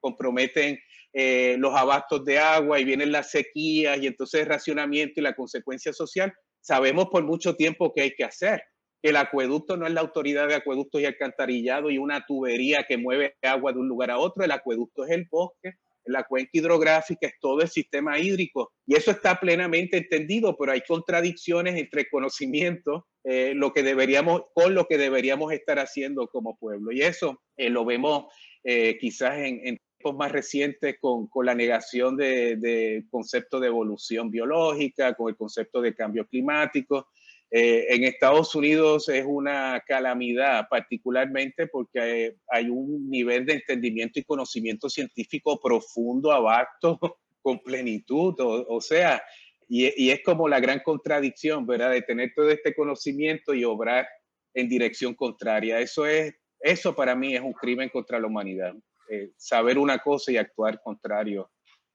comprometen 0.00 0.80
eh, 1.12 1.56
los 1.58 1.74
abastos 1.74 2.24
de 2.24 2.38
agua 2.38 2.80
y 2.80 2.84
vienen 2.84 3.12
las 3.12 3.30
sequías 3.30 3.98
y 4.00 4.08
entonces 4.08 4.40
el 4.40 4.48
racionamiento 4.48 5.20
y 5.20 5.22
la 5.22 5.36
consecuencia 5.36 5.92
social. 5.92 6.32
Sabemos 6.60 7.06
por 7.06 7.22
mucho 7.22 7.54
tiempo 7.54 7.92
que 7.94 8.02
hay 8.02 8.14
que 8.16 8.24
hacer. 8.24 8.62
El 9.02 9.16
acueducto 9.16 9.76
no 9.76 9.86
es 9.86 9.92
la 9.92 10.00
autoridad 10.00 10.48
de 10.48 10.54
acueductos 10.54 11.00
y 11.00 11.06
alcantarillado 11.06 11.90
y 11.90 11.98
una 11.98 12.24
tubería 12.24 12.84
que 12.88 12.96
mueve 12.96 13.36
agua 13.42 13.72
de 13.72 13.80
un 13.80 13.88
lugar 13.88 14.10
a 14.10 14.18
otro. 14.18 14.44
El 14.44 14.52
acueducto 14.52 15.04
es 15.04 15.10
el 15.10 15.26
bosque 15.30 15.74
la 16.04 16.24
cuenca 16.24 16.50
hidrográfica 16.52 17.26
es 17.26 17.34
todo 17.40 17.60
el 17.60 17.68
sistema 17.68 18.18
hídrico 18.18 18.72
y 18.86 18.96
eso 18.96 19.10
está 19.10 19.38
plenamente 19.38 19.96
entendido, 19.96 20.56
pero 20.56 20.72
hay 20.72 20.82
contradicciones 20.82 21.76
entre 21.76 22.08
conocimiento, 22.08 23.06
eh, 23.24 23.52
lo 23.54 23.72
que 23.72 23.82
deberíamos, 23.82 24.42
con 24.54 24.74
lo 24.74 24.86
que 24.86 24.98
deberíamos 24.98 25.52
estar 25.52 25.78
haciendo 25.78 26.26
como 26.28 26.56
pueblo. 26.56 26.92
Y 26.92 27.02
eso 27.02 27.42
eh, 27.56 27.70
lo 27.70 27.84
vemos 27.84 28.26
eh, 28.64 28.98
quizás 28.98 29.38
en, 29.38 29.78
tiempos 29.98 30.18
más 30.18 30.32
recientes 30.32 30.96
con, 31.00 31.28
con 31.28 31.46
la 31.46 31.54
negación 31.54 32.16
del 32.16 32.60
de 32.60 33.04
concepto 33.08 33.60
de 33.60 33.68
evolución 33.68 34.30
biológica, 34.30 35.14
con 35.14 35.28
el 35.28 35.36
concepto 35.36 35.80
de 35.80 35.94
cambio 35.94 36.26
climático. 36.26 37.08
Eh, 37.54 37.94
en 37.94 38.04
Estados 38.04 38.54
Unidos 38.54 39.10
es 39.10 39.26
una 39.28 39.82
calamidad, 39.86 40.68
particularmente 40.70 41.66
porque 41.66 42.36
hay, 42.48 42.70
un 42.70 43.10
nivel 43.10 43.44
de 43.44 43.52
entendimiento 43.52 44.18
y 44.18 44.24
conocimiento 44.24 44.88
científico 44.88 45.60
profundo, 45.60 46.32
abasto, 46.32 46.98
con 47.42 47.58
plenitud, 47.58 48.34
o, 48.38 48.80
sea, 48.80 49.22
y, 49.68 49.84
y, 50.02 50.10
es 50.10 50.22
como 50.22 50.48
la 50.48 50.60
gran 50.60 50.80
contradicción, 50.80 51.66
¿verdad? 51.66 51.90
De 51.90 52.00
tener 52.00 52.32
todo 52.34 52.48
este 52.50 52.74
conocimiento 52.74 53.52
y 53.52 53.64
obrar 53.64 54.06
en 54.54 54.68
dirección 54.68 55.14
contraria. 55.14 55.78
Eso 55.80 56.06
es, 56.06 56.34
eso 56.60 56.94
para 56.94 57.14
mí 57.14 57.34
es 57.34 57.42
un 57.42 57.52
crimen 57.52 57.90
contra 57.90 58.18
la 58.18 58.28
humanidad. 58.28 58.74
Eh, 59.10 59.32
saber 59.36 59.76
una 59.76 59.98
cosa 59.98 60.32
y 60.32 60.38
actuar 60.38 60.80
contrario 60.82 61.50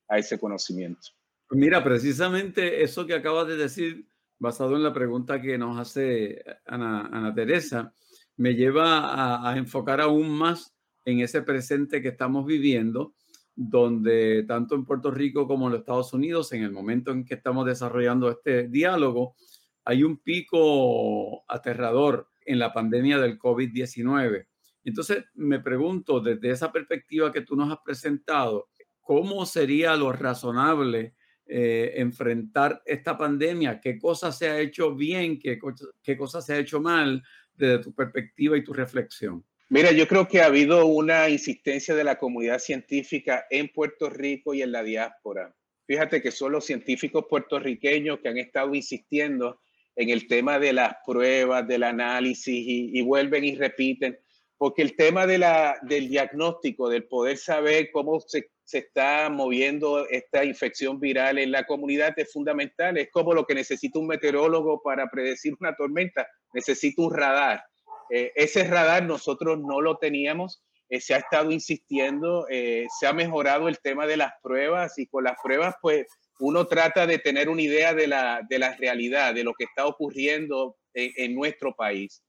a 0.08 0.20
ese 0.20 0.38
conocimiento. 0.38 1.08
Mira, 1.50 1.84
precisamente 1.84 2.84
eso 2.84 3.08
que 3.08 3.16
acabas 3.16 3.48
de 3.48 3.56
decir 3.56 4.06
basado 4.39 4.75
en 4.75 4.84
la 4.84 4.94
pregunta 4.94 5.41
que 5.41 5.58
nos 5.58 5.77
hace 5.77 6.44
Ana, 6.65 7.34
Teresa, 7.36 7.94
me 8.38 8.56
lleva 8.56 9.50
a, 9.50 9.58
enfocar 9.58 10.00
aún 10.01 10.29
más 10.29 10.75
en 11.06 11.22
ese 11.22 11.41
presente 11.41 12.01
que 12.01 12.10
estamos 12.10 12.46
viviendo, 12.46 13.13
donde 13.56 14.44
tanto 14.48 14.75
en 14.75 14.86
Puerto 14.86 15.10
Rico 15.10 15.48
como 15.48 15.65
en 15.65 15.74
los 15.74 15.82
Estados 15.82 16.13
Unidos, 16.13 16.51
en 16.53 16.63
el 16.63 16.72
momento 16.72 17.12
en 17.12 17.25
que 17.25 17.34
estamos 17.34 17.65
desarrollando 17.65 18.29
este 18.29 18.67
diálogo, 18.67 19.36
hay 19.86 20.03
un 20.03 20.17
pico 20.17 21.44
aterrador 21.48 22.27
en 22.46 22.60
la 22.60 22.74
pandemia 22.74 23.17
del 23.20 23.39
COVID-19. 23.39 24.48
Entonces, 24.84 25.25
me 25.34 25.60
pregunto, 25.60 26.20
desde 26.20 26.51
esa 26.51 26.72
perspectiva 26.72 27.32
que 27.32 27.41
tú 27.41 27.56
nos 27.56 27.72
has 27.72 27.79
presentado, 27.84 28.70
¿cómo 29.01 29.46
sería 29.46 29.96
lo 29.96 30.12
razonable 30.12 31.15
eh, 31.50 31.94
enfrentar 31.96 32.82
esta 32.86 33.18
pandemia, 33.18 33.80
qué 33.80 33.98
cosas 33.98 34.38
se 34.38 34.50
ha 34.50 34.60
hecho 34.60 34.96
bien, 34.96 35.39
qué, 35.39 35.60
qué 36.04 36.18
cosas 36.18 36.46
se 36.46 36.54
ha 36.54 36.58
hecho 36.58 36.82
mal 36.82 37.24
desde 37.56 37.80
tu 37.80 37.94
perspectiva 37.94 38.58
y 38.58 38.63
tu 38.63 38.74
reflexión. 38.74 39.44
Mira, 39.70 39.92
yo 39.92 40.08
creo 40.08 40.27
que 40.27 40.42
ha 40.42 40.46
habido 40.46 40.86
una 40.86 41.27
insistencia 41.27 41.94
de 41.94 42.04
la 42.04 42.18
comunidad 42.18 42.60
científica 42.60 43.46
en 43.50 43.68
Puerto 43.70 44.10
Rico 44.10 44.54
y 44.54 44.62
en 44.62 44.72
la 44.72 44.84
diáspora. 44.84 45.54
Fíjate 45.86 46.22
que 46.22 46.32
son 46.32 46.51
los 46.54 46.66
científicos 46.66 47.25
puertorriqueños 47.30 48.20
que 48.20 48.30
han 48.30 48.38
estado 48.38 48.74
insistiendo 48.75 49.62
en 49.96 50.10
el 50.10 50.27
tema 50.27 50.60
de 50.60 50.74
las 50.74 50.96
pruebas, 51.06 51.68
del 51.68 51.84
análisis 51.84 52.48
y, 52.48 52.98
y 52.98 53.01
vuelven 53.01 53.44
y 53.44 53.56
repiten, 53.56 54.18
porque 54.58 54.82
el 54.82 54.96
tema 54.96 55.28
de 55.28 55.38
la, 55.38 55.78
del 55.84 56.10
diagnóstico, 56.10 56.90
del 56.90 57.06
poder 57.06 57.38
saber 57.38 57.90
cómo 57.92 58.20
se 58.20 58.50
se 58.68 58.80
está 58.80 59.30
moviendo 59.30 60.06
esta 60.10 60.44
infección 60.44 61.00
viral 61.00 61.38
en 61.38 61.54
la 61.54 61.66
comunidad 61.66 62.14
es 62.20 62.34
fundamental. 62.34 62.98
Es 62.98 63.10
como 63.12 63.34
lo 63.34 63.46
que 63.46 63.56
necesita 63.56 63.98
un 63.98 64.08
meteorólogo 64.08 64.82
para 64.84 65.10
predecir 65.10 65.56
una 65.62 65.74
tormenta. 65.74 66.28
Necesita 66.54 67.02
un 67.02 67.14
radar. 67.14 67.64
Eh, 68.10 68.34
ese 68.36 68.66
radar 68.66 69.04
nosotros 69.04 69.58
no 69.58 69.80
lo 69.80 69.96
teníamos. 69.96 70.62
Eh, 70.90 71.00
se 71.00 71.14
ha 71.14 71.20
estado 71.20 71.52
insistiendo, 71.52 72.46
eh, 72.50 72.88
se 73.00 73.08
ha 73.08 73.14
mejorado 73.14 73.70
el 73.70 73.80
tema 73.80 74.06
de 74.06 74.18
las 74.18 74.34
pruebas 74.44 75.00
y 75.00 75.08
con 75.08 75.24
las 75.24 75.38
pruebas 75.42 75.76
pues 75.82 76.06
uno 76.40 76.68
trata 76.68 77.08
de 77.08 77.20
tener 77.20 77.48
una 77.48 77.62
idea 77.62 77.94
de 77.94 78.08
la, 78.08 78.42
de 78.50 78.60
la 78.60 78.76
realidad, 78.76 79.34
de 79.34 79.46
lo 79.46 79.54
que 79.54 79.64
está 79.64 79.86
ocurriendo 79.86 80.76
en, 80.94 81.14
en 81.16 81.36
nuestro 81.36 81.74
país. 81.74 82.22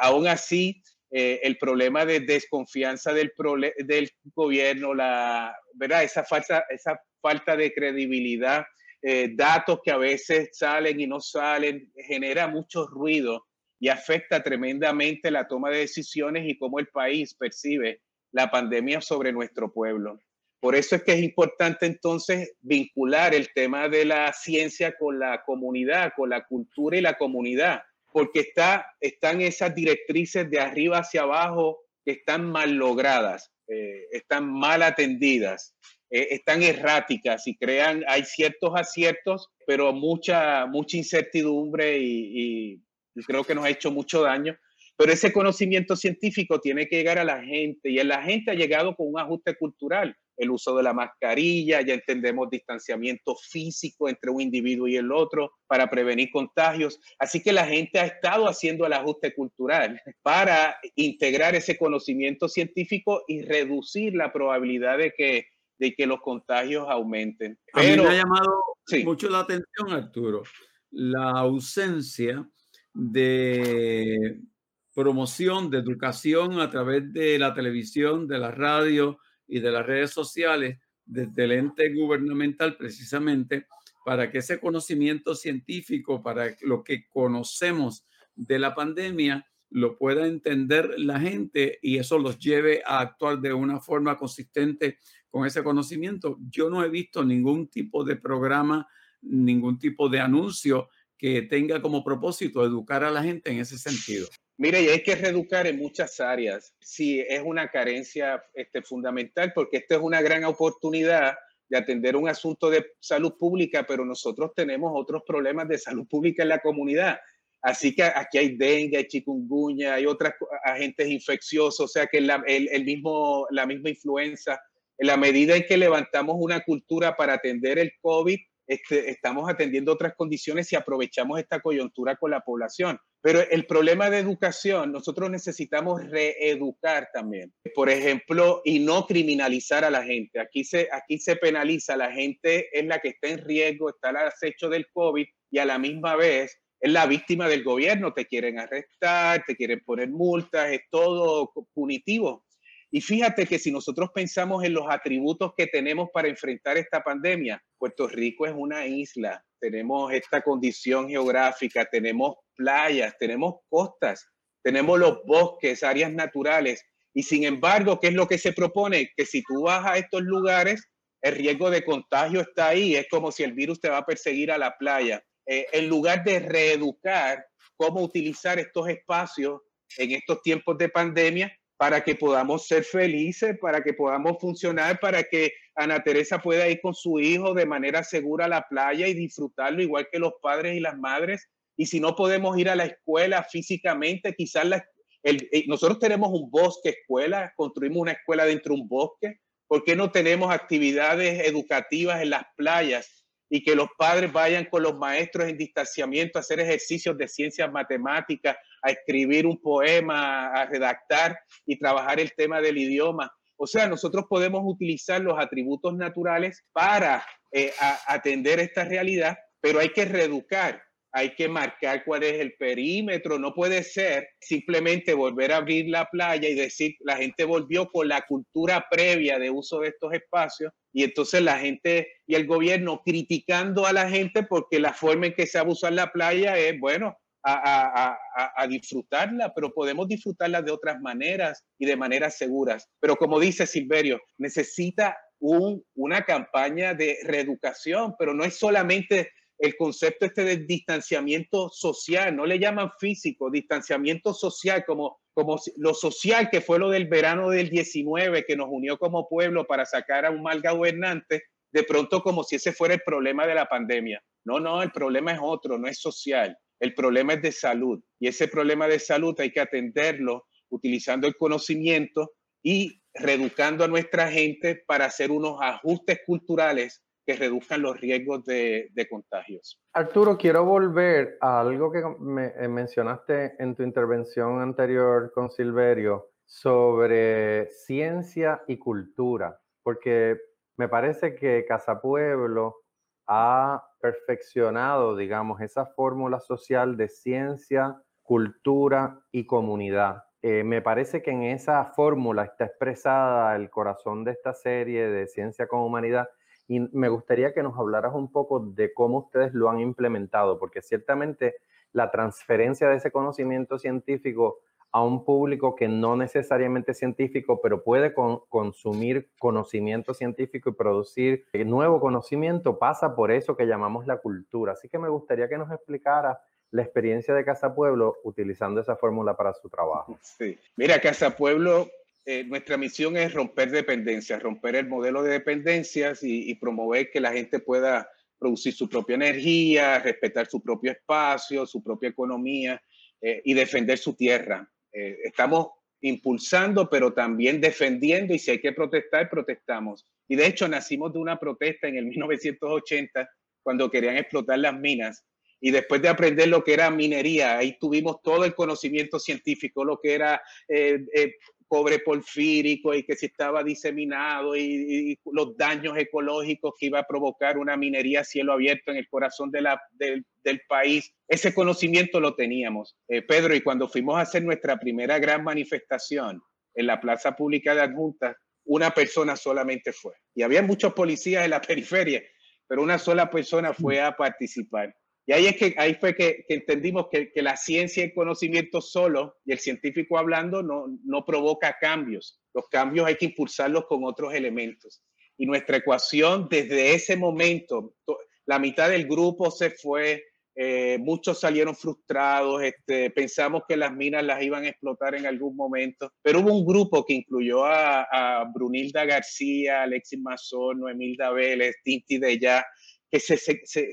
aún 0.00 0.26
así, 0.26 0.82
eh, 1.10 1.40
el 1.42 1.56
problema 1.56 2.04
de 2.04 2.20
desconfianza 2.20 3.12
del, 3.14 3.32
del 3.78 4.10
gobierno, 4.34 4.92
la, 4.92 5.56
¿verdad? 5.72 6.04
Esa, 6.04 6.22
falta, 6.22 6.64
esa 6.68 7.00
falta 7.22 7.56
de 7.56 7.72
credibilidad, 7.72 8.66
eh, 9.00 9.30
datos 9.34 9.80
que 9.82 9.90
a 9.90 9.96
veces 9.96 10.50
salen 10.52 11.00
y 11.00 11.06
no 11.06 11.20
salen, 11.20 11.90
genera 12.06 12.46
mucho 12.46 12.86
ruido 12.86 13.46
y 13.80 13.88
afecta 13.88 14.42
tremendamente 14.42 15.30
la 15.30 15.48
toma 15.48 15.70
de 15.70 15.78
decisiones 15.78 16.46
y 16.46 16.58
cómo 16.58 16.78
el 16.78 16.88
país 16.88 17.34
percibe 17.34 18.02
la 18.32 18.50
pandemia 18.50 19.00
sobre 19.00 19.32
nuestro 19.32 19.72
pueblo. 19.72 20.20
Por 20.60 20.74
eso 20.74 20.96
es 20.96 21.04
que 21.04 21.12
es 21.12 21.22
importante 21.22 21.86
entonces 21.86 22.54
vincular 22.60 23.34
el 23.34 23.52
tema 23.54 23.88
de 23.88 24.04
la 24.04 24.32
ciencia 24.32 24.94
con 24.98 25.18
la 25.18 25.42
comunidad, 25.44 26.12
con 26.16 26.28
la 26.28 26.44
cultura 26.44 26.98
y 26.98 27.00
la 27.00 27.16
comunidad 27.16 27.82
porque 28.12 28.40
está, 28.40 28.86
están 29.00 29.40
esas 29.40 29.74
directrices 29.74 30.48
de 30.50 30.60
arriba 30.60 30.98
hacia 30.98 31.22
abajo 31.22 31.80
que 32.04 32.12
están 32.12 32.50
mal 32.50 32.72
logradas, 32.74 33.52
eh, 33.68 34.06
están 34.12 34.50
mal 34.50 34.82
atendidas, 34.82 35.74
eh, 36.10 36.28
están 36.30 36.62
erráticas 36.62 37.46
y 37.46 37.56
crean, 37.56 38.04
hay 38.08 38.24
ciertos 38.24 38.72
aciertos, 38.74 39.48
pero 39.66 39.92
mucha, 39.92 40.66
mucha 40.66 40.96
incertidumbre 40.96 41.98
y, 41.98 42.80
y 43.14 43.22
creo 43.26 43.44
que 43.44 43.54
nos 43.54 43.64
ha 43.64 43.70
hecho 43.70 43.90
mucho 43.90 44.22
daño. 44.22 44.56
Pero 44.96 45.12
ese 45.12 45.32
conocimiento 45.32 45.94
científico 45.94 46.60
tiene 46.60 46.88
que 46.88 46.96
llegar 46.96 47.18
a 47.18 47.24
la 47.24 47.40
gente 47.42 47.88
y 47.88 48.02
la 48.02 48.22
gente 48.22 48.50
ha 48.50 48.54
llegado 48.54 48.96
con 48.96 49.08
un 49.08 49.20
ajuste 49.20 49.54
cultural 49.54 50.16
el 50.38 50.50
uso 50.50 50.76
de 50.76 50.82
la 50.82 50.92
mascarilla, 50.92 51.82
ya 51.82 51.94
entendemos 51.94 52.48
distanciamiento 52.48 53.34
físico 53.36 54.08
entre 54.08 54.30
un 54.30 54.40
individuo 54.40 54.88
y 54.88 54.96
el 54.96 55.12
otro 55.12 55.52
para 55.66 55.90
prevenir 55.90 56.30
contagios. 56.30 57.00
Así 57.18 57.42
que 57.42 57.52
la 57.52 57.66
gente 57.66 57.98
ha 57.98 58.06
estado 58.06 58.48
haciendo 58.48 58.86
el 58.86 58.92
ajuste 58.92 59.34
cultural 59.34 60.00
para 60.22 60.76
integrar 60.94 61.54
ese 61.54 61.76
conocimiento 61.76 62.48
científico 62.48 63.24
y 63.26 63.42
reducir 63.42 64.14
la 64.14 64.32
probabilidad 64.32 64.98
de 64.98 65.12
que, 65.16 65.48
de 65.78 65.94
que 65.94 66.06
los 66.06 66.20
contagios 66.20 66.86
aumenten. 66.88 67.58
Pero, 67.74 68.04
me 68.04 68.10
ha 68.10 68.22
llamado 68.22 68.62
mucho 69.04 69.28
la 69.28 69.40
atención, 69.40 69.90
Arturo, 69.90 70.44
la 70.90 71.30
ausencia 71.30 72.48
de 72.94 74.40
promoción 74.94 75.70
de 75.70 75.78
educación 75.78 76.58
a 76.58 76.70
través 76.70 77.12
de 77.12 77.38
la 77.38 77.54
televisión, 77.54 78.26
de 78.26 78.38
la 78.38 78.50
radio, 78.50 79.18
y 79.48 79.60
de 79.60 79.72
las 79.72 79.84
redes 79.84 80.10
sociales 80.10 80.78
desde 81.04 81.44
el 81.44 81.52
ente 81.52 81.92
gubernamental 81.92 82.76
precisamente 82.76 83.66
para 84.04 84.30
que 84.30 84.38
ese 84.38 84.60
conocimiento 84.60 85.34
científico, 85.34 86.22
para 86.22 86.56
lo 86.62 86.84
que 86.84 87.08
conocemos 87.08 88.06
de 88.36 88.58
la 88.58 88.74
pandemia, 88.74 89.46
lo 89.70 89.98
pueda 89.98 90.26
entender 90.26 90.98
la 90.98 91.20
gente 91.20 91.78
y 91.82 91.98
eso 91.98 92.18
los 92.18 92.38
lleve 92.38 92.82
a 92.86 93.00
actuar 93.00 93.40
de 93.40 93.52
una 93.52 93.80
forma 93.80 94.16
consistente 94.16 94.98
con 95.30 95.46
ese 95.46 95.62
conocimiento. 95.62 96.38
Yo 96.48 96.70
no 96.70 96.82
he 96.82 96.88
visto 96.88 97.24
ningún 97.24 97.68
tipo 97.68 98.04
de 98.04 98.16
programa, 98.16 98.88
ningún 99.20 99.78
tipo 99.78 100.08
de 100.08 100.20
anuncio 100.20 100.88
que 101.18 101.42
tenga 101.42 101.82
como 101.82 102.04
propósito 102.04 102.64
educar 102.64 103.04
a 103.04 103.10
la 103.10 103.22
gente 103.22 103.50
en 103.50 103.58
ese 103.58 103.76
sentido. 103.76 104.26
Mire, 104.60 104.78
hay 104.78 105.04
que 105.04 105.14
reeducar 105.14 105.68
en 105.68 105.78
muchas 105.78 106.18
áreas. 106.18 106.74
Sí, 106.80 107.20
es 107.20 107.40
una 107.44 107.70
carencia 107.70 108.44
este, 108.54 108.82
fundamental 108.82 109.52
porque 109.54 109.76
esta 109.76 109.94
es 109.94 110.00
una 110.00 110.20
gran 110.20 110.44
oportunidad 110.44 111.38
de 111.68 111.78
atender 111.78 112.16
un 112.16 112.28
asunto 112.28 112.68
de 112.68 112.84
salud 112.98 113.34
pública, 113.38 113.86
pero 113.86 114.04
nosotros 114.04 114.52
tenemos 114.56 114.90
otros 114.96 115.22
problemas 115.24 115.68
de 115.68 115.78
salud 115.78 116.08
pública 116.08 116.42
en 116.42 116.48
la 116.48 116.58
comunidad. 116.58 117.20
Así 117.62 117.94
que 117.94 118.02
aquí 118.02 118.38
hay 118.38 118.56
dengue, 118.56 118.96
hay 118.96 119.06
chikungunya, 119.06 119.94
hay 119.94 120.06
otros 120.06 120.32
agentes 120.64 121.06
infecciosos, 121.06 121.80
o 121.80 121.88
sea 121.88 122.06
que 122.06 122.18
el, 122.18 122.84
mismo, 122.84 123.46
la 123.50 123.64
misma 123.64 123.90
influenza, 123.90 124.60
en 124.96 125.06
la 125.06 125.16
medida 125.16 125.54
en 125.54 125.66
que 125.66 125.76
levantamos 125.76 126.34
una 126.38 126.64
cultura 126.64 127.14
para 127.14 127.34
atender 127.34 127.78
el 127.78 127.92
COVID, 128.00 128.38
este, 128.68 129.10
estamos 129.10 129.50
atendiendo 129.50 129.92
otras 129.92 130.14
condiciones 130.14 130.70
y 130.72 130.76
aprovechamos 130.76 131.40
esta 131.40 131.60
coyuntura 131.60 132.16
con 132.16 132.30
la 132.30 132.42
población. 132.42 132.98
Pero 133.22 133.40
el 133.40 133.66
problema 133.66 134.10
de 134.10 134.18
educación, 134.18 134.92
nosotros 134.92 135.30
necesitamos 135.30 136.04
reeducar 136.04 137.08
también. 137.12 137.52
Por 137.74 137.88
ejemplo, 137.88 138.60
y 138.64 138.78
no 138.80 139.06
criminalizar 139.06 139.84
a 139.84 139.90
la 139.90 140.04
gente. 140.04 140.38
Aquí 140.38 140.64
se, 140.64 140.88
aquí 140.92 141.18
se 141.18 141.36
penaliza, 141.36 141.96
la 141.96 142.12
gente 142.12 142.68
es 142.78 142.86
la 142.86 143.00
que 143.00 143.08
está 143.08 143.28
en 143.28 143.44
riesgo, 143.44 143.88
está 143.88 144.10
al 144.10 144.18
acecho 144.18 144.68
del 144.68 144.86
COVID 144.92 145.26
y 145.50 145.58
a 145.58 145.64
la 145.64 145.78
misma 145.78 146.14
vez 146.14 146.58
es 146.80 146.92
la 146.92 147.06
víctima 147.06 147.48
del 147.48 147.64
gobierno. 147.64 148.12
Te 148.12 148.26
quieren 148.26 148.58
arrestar, 148.58 149.42
te 149.46 149.56
quieren 149.56 149.80
poner 149.84 150.10
multas, 150.10 150.70
es 150.70 150.82
todo 150.90 151.52
punitivo. 151.72 152.44
Y 152.90 153.00
fíjate 153.00 153.46
que 153.46 153.58
si 153.58 153.70
nosotros 153.70 154.10
pensamos 154.14 154.64
en 154.64 154.72
los 154.72 154.86
atributos 154.88 155.52
que 155.56 155.66
tenemos 155.66 156.08
para 156.12 156.28
enfrentar 156.28 156.78
esta 156.78 157.02
pandemia, 157.02 157.62
Puerto 157.76 158.08
Rico 158.08 158.46
es 158.46 158.54
una 158.56 158.86
isla, 158.86 159.44
tenemos 159.60 160.12
esta 160.12 160.40
condición 160.40 161.08
geográfica, 161.08 161.84
tenemos 161.84 162.36
playas, 162.56 163.14
tenemos 163.18 163.56
costas, 163.68 164.26
tenemos 164.62 164.98
los 164.98 165.22
bosques, 165.24 165.82
áreas 165.82 166.12
naturales. 166.12 166.82
Y 167.12 167.22
sin 167.22 167.44
embargo, 167.44 168.00
¿qué 168.00 168.08
es 168.08 168.14
lo 168.14 168.26
que 168.26 168.38
se 168.38 168.52
propone? 168.52 169.10
Que 169.16 169.26
si 169.26 169.42
tú 169.42 169.62
vas 169.62 169.84
a 169.84 169.98
estos 169.98 170.22
lugares, 170.22 170.88
el 171.20 171.34
riesgo 171.34 171.70
de 171.70 171.84
contagio 171.84 172.40
está 172.40 172.68
ahí. 172.68 172.94
Es 172.94 173.06
como 173.08 173.32
si 173.32 173.42
el 173.42 173.52
virus 173.52 173.80
te 173.80 173.88
va 173.88 173.98
a 173.98 174.06
perseguir 174.06 174.50
a 174.52 174.58
la 174.58 174.76
playa. 174.78 175.22
Eh, 175.46 175.66
en 175.72 175.88
lugar 175.88 176.24
de 176.24 176.40
reeducar 176.40 177.44
cómo 177.76 178.02
utilizar 178.02 178.58
estos 178.58 178.88
espacios 178.88 179.60
en 179.96 180.12
estos 180.12 180.42
tiempos 180.42 180.76
de 180.78 180.88
pandemia, 180.88 181.57
para 181.78 182.02
que 182.02 182.16
podamos 182.16 182.66
ser 182.66 182.82
felices, 182.82 183.56
para 183.60 183.82
que 183.82 183.94
podamos 183.94 184.38
funcionar, 184.40 184.98
para 184.98 185.22
que 185.22 185.52
Ana 185.76 186.02
Teresa 186.02 186.40
pueda 186.40 186.68
ir 186.68 186.80
con 186.80 186.92
su 186.92 187.20
hijo 187.20 187.54
de 187.54 187.66
manera 187.66 188.02
segura 188.02 188.46
a 188.46 188.48
la 188.48 188.66
playa 188.68 189.06
y 189.06 189.14
disfrutarlo 189.14 189.80
igual 189.80 190.08
que 190.10 190.18
los 190.18 190.32
padres 190.42 190.76
y 190.76 190.80
las 190.80 190.98
madres. 190.98 191.48
Y 191.76 191.86
si 191.86 192.00
no 192.00 192.16
podemos 192.16 192.58
ir 192.58 192.68
a 192.68 192.74
la 192.74 192.84
escuela 192.84 193.44
físicamente, 193.44 194.34
quizás 194.34 194.66
eh, 195.22 195.64
nosotros 195.68 196.00
tenemos 196.00 196.30
un 196.32 196.50
bosque 196.50 196.88
escuela, 196.90 197.52
construimos 197.56 197.98
una 198.02 198.12
escuela 198.12 198.44
dentro 198.44 198.74
de 198.74 198.80
un 198.80 198.88
bosque. 198.88 199.38
¿Por 199.68 199.84
qué 199.84 199.94
no 199.94 200.10
tenemos 200.10 200.52
actividades 200.52 201.46
educativas 201.46 202.20
en 202.20 202.30
las 202.30 202.44
playas? 202.56 203.18
y 203.50 203.62
que 203.62 203.74
los 203.74 203.88
padres 203.96 204.32
vayan 204.32 204.66
con 204.66 204.82
los 204.82 204.96
maestros 204.98 205.48
en 205.48 205.56
distanciamiento 205.56 206.38
a 206.38 206.40
hacer 206.40 206.60
ejercicios 206.60 207.16
de 207.16 207.28
ciencias 207.28 207.70
matemáticas, 207.72 208.56
a 208.82 208.90
escribir 208.90 209.46
un 209.46 209.60
poema, 209.60 210.52
a 210.52 210.66
redactar 210.66 211.38
y 211.66 211.78
trabajar 211.78 212.20
el 212.20 212.32
tema 212.34 212.60
del 212.60 212.78
idioma. 212.78 213.30
O 213.56 213.66
sea, 213.66 213.88
nosotros 213.88 214.26
podemos 214.28 214.62
utilizar 214.64 215.20
los 215.20 215.38
atributos 215.38 215.94
naturales 215.96 216.64
para 216.72 217.24
eh, 217.52 217.72
atender 218.06 218.60
esta 218.60 218.84
realidad, 218.84 219.36
pero 219.60 219.80
hay 219.80 219.88
que 219.90 220.04
reeducar 220.04 220.82
hay 221.12 221.34
que 221.34 221.48
marcar 221.48 222.04
cuál 222.04 222.22
es 222.22 222.40
el 222.40 222.54
perímetro. 222.54 223.38
No 223.38 223.54
puede 223.54 223.82
ser 223.82 224.28
simplemente 224.40 225.14
volver 225.14 225.52
a 225.52 225.56
abrir 225.56 225.88
la 225.88 226.06
playa 226.06 226.48
y 226.48 226.54
decir 226.54 226.96
la 227.00 227.16
gente 227.16 227.44
volvió 227.44 227.88
con 227.88 228.08
la 228.08 228.22
cultura 228.22 228.86
previa 228.90 229.38
de 229.38 229.50
uso 229.50 229.80
de 229.80 229.88
estos 229.88 230.12
espacios 230.12 230.72
y 230.92 231.04
entonces 231.04 231.42
la 231.42 231.58
gente 231.58 232.08
y 232.26 232.34
el 232.34 232.46
gobierno 232.46 233.02
criticando 233.04 233.86
a 233.86 233.92
la 233.92 234.08
gente 234.08 234.42
porque 234.42 234.80
la 234.80 234.92
forma 234.92 235.26
en 235.26 235.34
que 235.34 235.46
se 235.46 235.58
abusa 235.58 235.90
la 235.90 236.12
playa 236.12 236.58
es, 236.58 236.78
bueno, 236.78 237.16
a, 237.44 238.66
disfrutarla, 238.68 239.52
pero 239.54 239.72
podemos 239.72 240.08
disfrutarla 240.08 240.62
de 240.62 240.70
otras 240.70 241.00
maneras 241.00 241.64
y 241.78 241.86
de 241.86 241.96
maneras 241.96 242.36
seguras. 242.36 242.88
Pero 243.00 243.16
como 243.16 243.40
dice 243.40 243.66
Silverio, 243.66 244.20
necesita 244.36 245.16
un, 245.38 245.82
una 245.94 246.24
campaña 246.24 246.94
de 246.94 247.18
reeducación, 247.24 248.14
pero 248.18 248.34
no 248.34 248.44
es 248.44 248.58
solamente 248.58 249.30
el 249.58 249.76
concepto 249.76 250.26
este 250.26 250.44
de 250.44 250.56
distanciamiento 250.58 251.68
social, 251.70 252.34
no 252.34 252.46
le 252.46 252.58
llaman 252.58 252.92
físico, 252.98 253.50
distanciamiento 253.50 254.32
social, 254.32 254.84
como, 254.86 255.18
como 255.34 255.60
lo 255.76 255.94
social 255.94 256.48
que 256.48 256.60
fue 256.60 256.78
lo 256.78 256.90
del 256.90 257.08
verano 257.08 257.50
del 257.50 257.68
19, 257.68 258.44
que 258.44 258.56
nos 258.56 258.68
unió 258.70 258.98
como 258.98 259.28
pueblo 259.28 259.66
para 259.66 259.84
sacar 259.84 260.26
a 260.26 260.30
un 260.30 260.42
mal 260.42 260.62
gobernante, 260.62 261.42
de 261.72 261.82
pronto 261.82 262.22
como 262.22 262.44
si 262.44 262.56
ese 262.56 262.72
fuera 262.72 262.94
el 262.94 263.02
problema 263.04 263.46
de 263.46 263.54
la 263.54 263.66
pandemia. 263.66 264.22
No, 264.44 264.60
no, 264.60 264.80
el 264.80 264.92
problema 264.92 265.32
es 265.32 265.40
otro, 265.42 265.76
no 265.76 265.88
es 265.88 265.98
social, 265.98 266.56
el 266.80 266.94
problema 266.94 267.34
es 267.34 267.42
de 267.42 267.52
salud. 267.52 268.02
Y 268.18 268.28
ese 268.28 268.48
problema 268.48 268.86
de 268.86 268.98
salud 268.98 269.38
hay 269.40 269.50
que 269.50 269.60
atenderlo 269.60 270.46
utilizando 270.70 271.26
el 271.26 271.36
conocimiento 271.36 272.32
y 272.62 273.00
reeducando 273.14 273.84
a 273.84 273.88
nuestra 273.88 274.28
gente 274.30 274.82
para 274.86 275.06
hacer 275.06 275.30
unos 275.30 275.58
ajustes 275.60 276.20
culturales 276.26 277.02
que 277.26 277.36
reduzcan 277.36 277.82
los 277.82 278.00
riesgos 278.00 278.44
de, 278.46 278.90
contagios. 279.10 279.78
Arturo, 279.92 280.38
quiero 280.38 280.64
volver 280.64 281.36
a 281.42 281.60
algo 281.60 281.92
que 281.92 282.02
me, 282.20 282.54
eh, 282.58 282.68
mencionaste 282.68 283.54
en 283.58 283.74
tu 283.74 283.82
intervención 283.82 284.62
anterior 284.62 285.30
con 285.34 285.50
Silverio 285.50 286.30
sobre 286.46 287.66
ciencia 287.70 288.62
y 288.66 288.78
cultura, 288.78 289.60
porque 289.82 290.40
me 290.78 290.88
parece 290.88 291.34
que 291.34 291.66
Casa 291.68 292.00
Pueblo 292.00 292.76
ha 293.28 293.84
perfeccionado, 294.00 295.16
digamos, 295.16 295.60
esa 295.60 295.86
fórmula 295.86 296.40
social 296.40 296.96
de 296.96 297.08
ciencia, 297.08 298.02
cultura 298.22 299.20
y 299.30 299.46
comunidad. 299.46 300.24
Eh, 300.40 300.64
me 300.64 300.80
parece 300.80 301.22
que 301.22 301.30
en 301.30 301.42
esa 301.42 301.84
fórmula 301.84 302.44
está 302.44 302.64
expresada 302.64 303.54
el 303.56 303.70
corazón 303.70 304.24
de 304.24 304.32
esta 304.32 304.54
serie 304.54 305.08
de 305.08 305.26
ciencia 305.26 305.66
con 305.66 305.80
humanidad 305.80 306.28
y 306.68 306.80
me 306.80 307.08
gustaría 307.08 307.52
que 307.52 307.62
nos 307.62 307.78
hablaras 307.78 308.14
un 308.14 308.30
poco 308.30 308.60
de 308.60 308.92
cómo 308.92 309.18
ustedes 309.18 309.52
lo 309.54 309.70
han 309.70 309.80
implementado, 309.80 310.58
porque 310.58 310.82
ciertamente 310.82 311.56
la 311.92 312.10
transferencia 312.10 312.88
de 312.88 312.96
ese 312.96 313.10
conocimiento 313.10 313.78
científico 313.78 314.60
a 314.98 315.02
un 315.04 315.24
público 315.24 315.76
que 315.76 315.86
no 315.86 316.16
necesariamente 316.16 316.92
es 316.92 316.98
científico, 316.98 317.60
pero 317.62 317.84
puede 317.84 318.12
consumir 318.12 319.30
conocimiento 319.38 320.12
científico 320.12 320.70
y 320.70 320.74
producir 320.74 321.46
nuevo 321.54 322.00
conocimiento, 322.00 322.78
pasa 322.78 323.14
por 323.14 323.30
eso 323.30 323.56
que 323.56 323.66
llamamos 323.66 324.06
la 324.06 324.16
cultura. 324.18 324.72
Así 324.72 324.88
que 324.88 324.98
me 324.98 325.08
gustaría 325.08 325.48
que 325.48 325.56
nos 325.56 325.70
explicara 325.70 326.40
la 326.72 326.82
experiencia 326.82 327.32
de 327.32 327.44
Casa 327.44 327.74
Pueblo 327.74 328.16
utilizando 328.24 328.80
esa 328.80 328.96
fórmula 328.96 329.36
para 329.36 329.54
su 329.54 329.68
trabajo. 329.68 330.18
Sí, 330.38 330.58
mira, 330.76 331.00
Casa 331.00 331.36
Pueblo 331.36 331.88
eh, 332.26 332.44
nuestra 332.44 332.76
misión 332.76 333.16
es 333.16 333.32
romper 333.32 333.70
dependencias, 333.70 334.42
romper 334.42 334.76
el 334.76 334.88
modelo 334.88 335.22
de 335.22 335.32
dependencias 335.32 336.20
y, 336.22 336.54
promover 336.56 337.10
que 337.10 337.20
la 337.20 337.32
gente 337.32 337.60
pueda 337.60 338.10
producir 338.36 338.74
su 338.74 338.88
propia 338.88 339.14
energía, 339.14 339.98
respetar 340.00 340.46
su 340.46 340.60
propio 340.60 340.90
espacio, 340.90 341.64
su 341.66 341.82
propia 341.82 342.10
economía 342.10 342.82
eh, 343.20 343.40
y 343.44 343.54
defender 343.54 343.96
su 343.96 344.14
tierra. 344.14 344.68
Eh, 344.92 345.18
estamos 345.24 345.68
impulsando, 346.00 346.88
pero 346.88 347.12
también 347.12 347.60
defendiendo 347.60 348.34
y 348.34 348.38
si 348.38 348.52
hay 348.52 348.60
que 348.60 348.72
protestar, 348.72 349.28
protestamos. 349.28 350.06
Y 350.28 350.36
de 350.36 350.46
hecho 350.46 350.68
nacimos 350.68 351.12
de 351.12 351.18
una 351.18 351.38
protesta 351.38 351.88
en 351.88 351.96
el 351.96 352.06
1980 352.06 353.28
cuando 353.62 353.90
querían 353.90 354.16
explotar 354.16 354.58
las 354.58 354.78
minas. 354.78 355.24
Y 355.60 355.72
después 355.72 356.00
de 356.00 356.08
aprender 356.08 356.48
lo 356.48 356.62
que 356.62 356.72
era 356.72 356.88
minería, 356.88 357.58
ahí 357.58 357.76
tuvimos 357.80 358.22
todo 358.22 358.44
el 358.44 358.54
conocimiento 358.54 359.18
científico, 359.18 359.84
lo 359.84 359.98
que 360.00 360.14
era 360.14 360.40
cobre 361.68 361.98
porfírico 362.00 362.94
y 362.94 363.04
que 363.04 363.14
si 363.14 363.26
estaba 363.26 363.62
diseminado 363.62 364.56
y, 364.56 365.18
los 365.30 365.56
daños 365.56 365.96
ecológicos 365.96 366.74
que 366.78 366.86
iba 366.86 366.98
a 366.98 367.06
provocar 367.06 367.58
una 367.58 367.76
minería 367.76 368.20
a 368.20 368.24
cielo 368.24 368.54
abierto 368.54 368.90
en 368.90 368.96
el 368.96 369.08
corazón 369.08 369.50
de 369.50 369.60
la, 369.60 369.80
del 369.92 370.60
país. 370.68 371.12
Ese 371.28 371.54
conocimiento 371.54 372.20
lo 372.20 372.34
teníamos. 372.34 372.96
Eh, 373.06 373.22
Pedro, 373.22 373.54
y 373.54 373.60
cuando 373.60 373.88
fuimos 373.88 374.16
a 374.16 374.22
hacer 374.22 374.42
nuestra 374.42 374.78
primera 374.78 375.18
gran 375.18 375.44
manifestación 375.44 376.42
en 376.74 376.86
la 376.86 377.00
Plaza 377.00 377.36
Pública 377.36 377.74
de 377.74 377.82
Adjuntas, 377.82 378.36
una 378.64 378.90
persona 378.90 379.36
solamente 379.36 379.92
fue. 379.92 380.14
Y 380.34 380.42
había 380.42 380.62
muchos 380.62 380.94
policías 380.94 381.44
en 381.44 381.50
la 381.50 381.60
periferia, 381.60 382.22
pero 382.66 382.82
una 382.82 382.98
sola 382.98 383.30
persona 383.30 383.72
fue 383.72 384.00
a 384.00 384.16
participar. 384.16 384.94
Y 385.28 385.32
ahí, 385.34 385.46
es 385.46 385.56
que, 385.58 385.74
ahí 385.76 385.92
fue 385.92 386.14
que, 386.14 386.46
entendimos 386.48 387.08
que, 387.12 387.30
que, 387.30 387.42
la 387.42 387.54
ciencia 387.54 388.02
y 388.02 388.06
el 388.06 388.14
conocimiento 388.14 388.80
solo 388.80 389.36
y 389.44 389.52
el 389.52 389.58
científico 389.58 390.16
hablando 390.16 390.62
no, 390.62 390.86
no 391.04 391.26
provoca 391.26 391.76
cambios. 391.78 392.40
Los 392.54 392.66
cambios 392.70 393.06
hay 393.06 393.16
que 393.16 393.26
impulsarlos 393.26 393.84
con 393.84 394.04
otros 394.04 394.32
elementos. 394.32 395.02
Y 395.36 395.44
nuestra 395.44 395.76
ecuación 395.76 396.48
desde 396.50 396.94
ese 396.94 397.14
momento, 397.18 397.94
la 398.46 398.58
mitad 398.58 398.88
del 398.88 399.06
grupo 399.06 399.50
se 399.50 399.68
fue, 399.68 400.24
eh, 400.56 400.96
muchos 400.98 401.38
salieron 401.38 401.76
frustrados, 401.76 402.62
este, 402.62 403.10
pensamos 403.10 403.64
que 403.68 403.76
las 403.76 403.92
minas 403.92 404.24
las 404.24 404.42
iban 404.42 404.64
a 404.64 404.70
explotar 404.70 405.14
en 405.14 405.26
algún 405.26 405.54
momento, 405.54 406.10
pero 406.22 406.40
hubo 406.40 406.54
un 406.54 406.64
grupo 406.64 407.04
que 407.04 407.12
incluyó 407.12 407.66
a, 407.66 408.00
a 408.10 408.44
Brunilda 408.44 409.04
García, 409.04 409.82
Alexis 409.82 410.20
Mazón, 410.20 410.80
Noemilda 410.80 411.30
Vélez, 411.32 411.76
Tinti 411.84 412.16
de 412.16 412.38
que 413.10 413.20
se, 413.20 413.36
se, 413.36 413.60
se, 413.64 413.92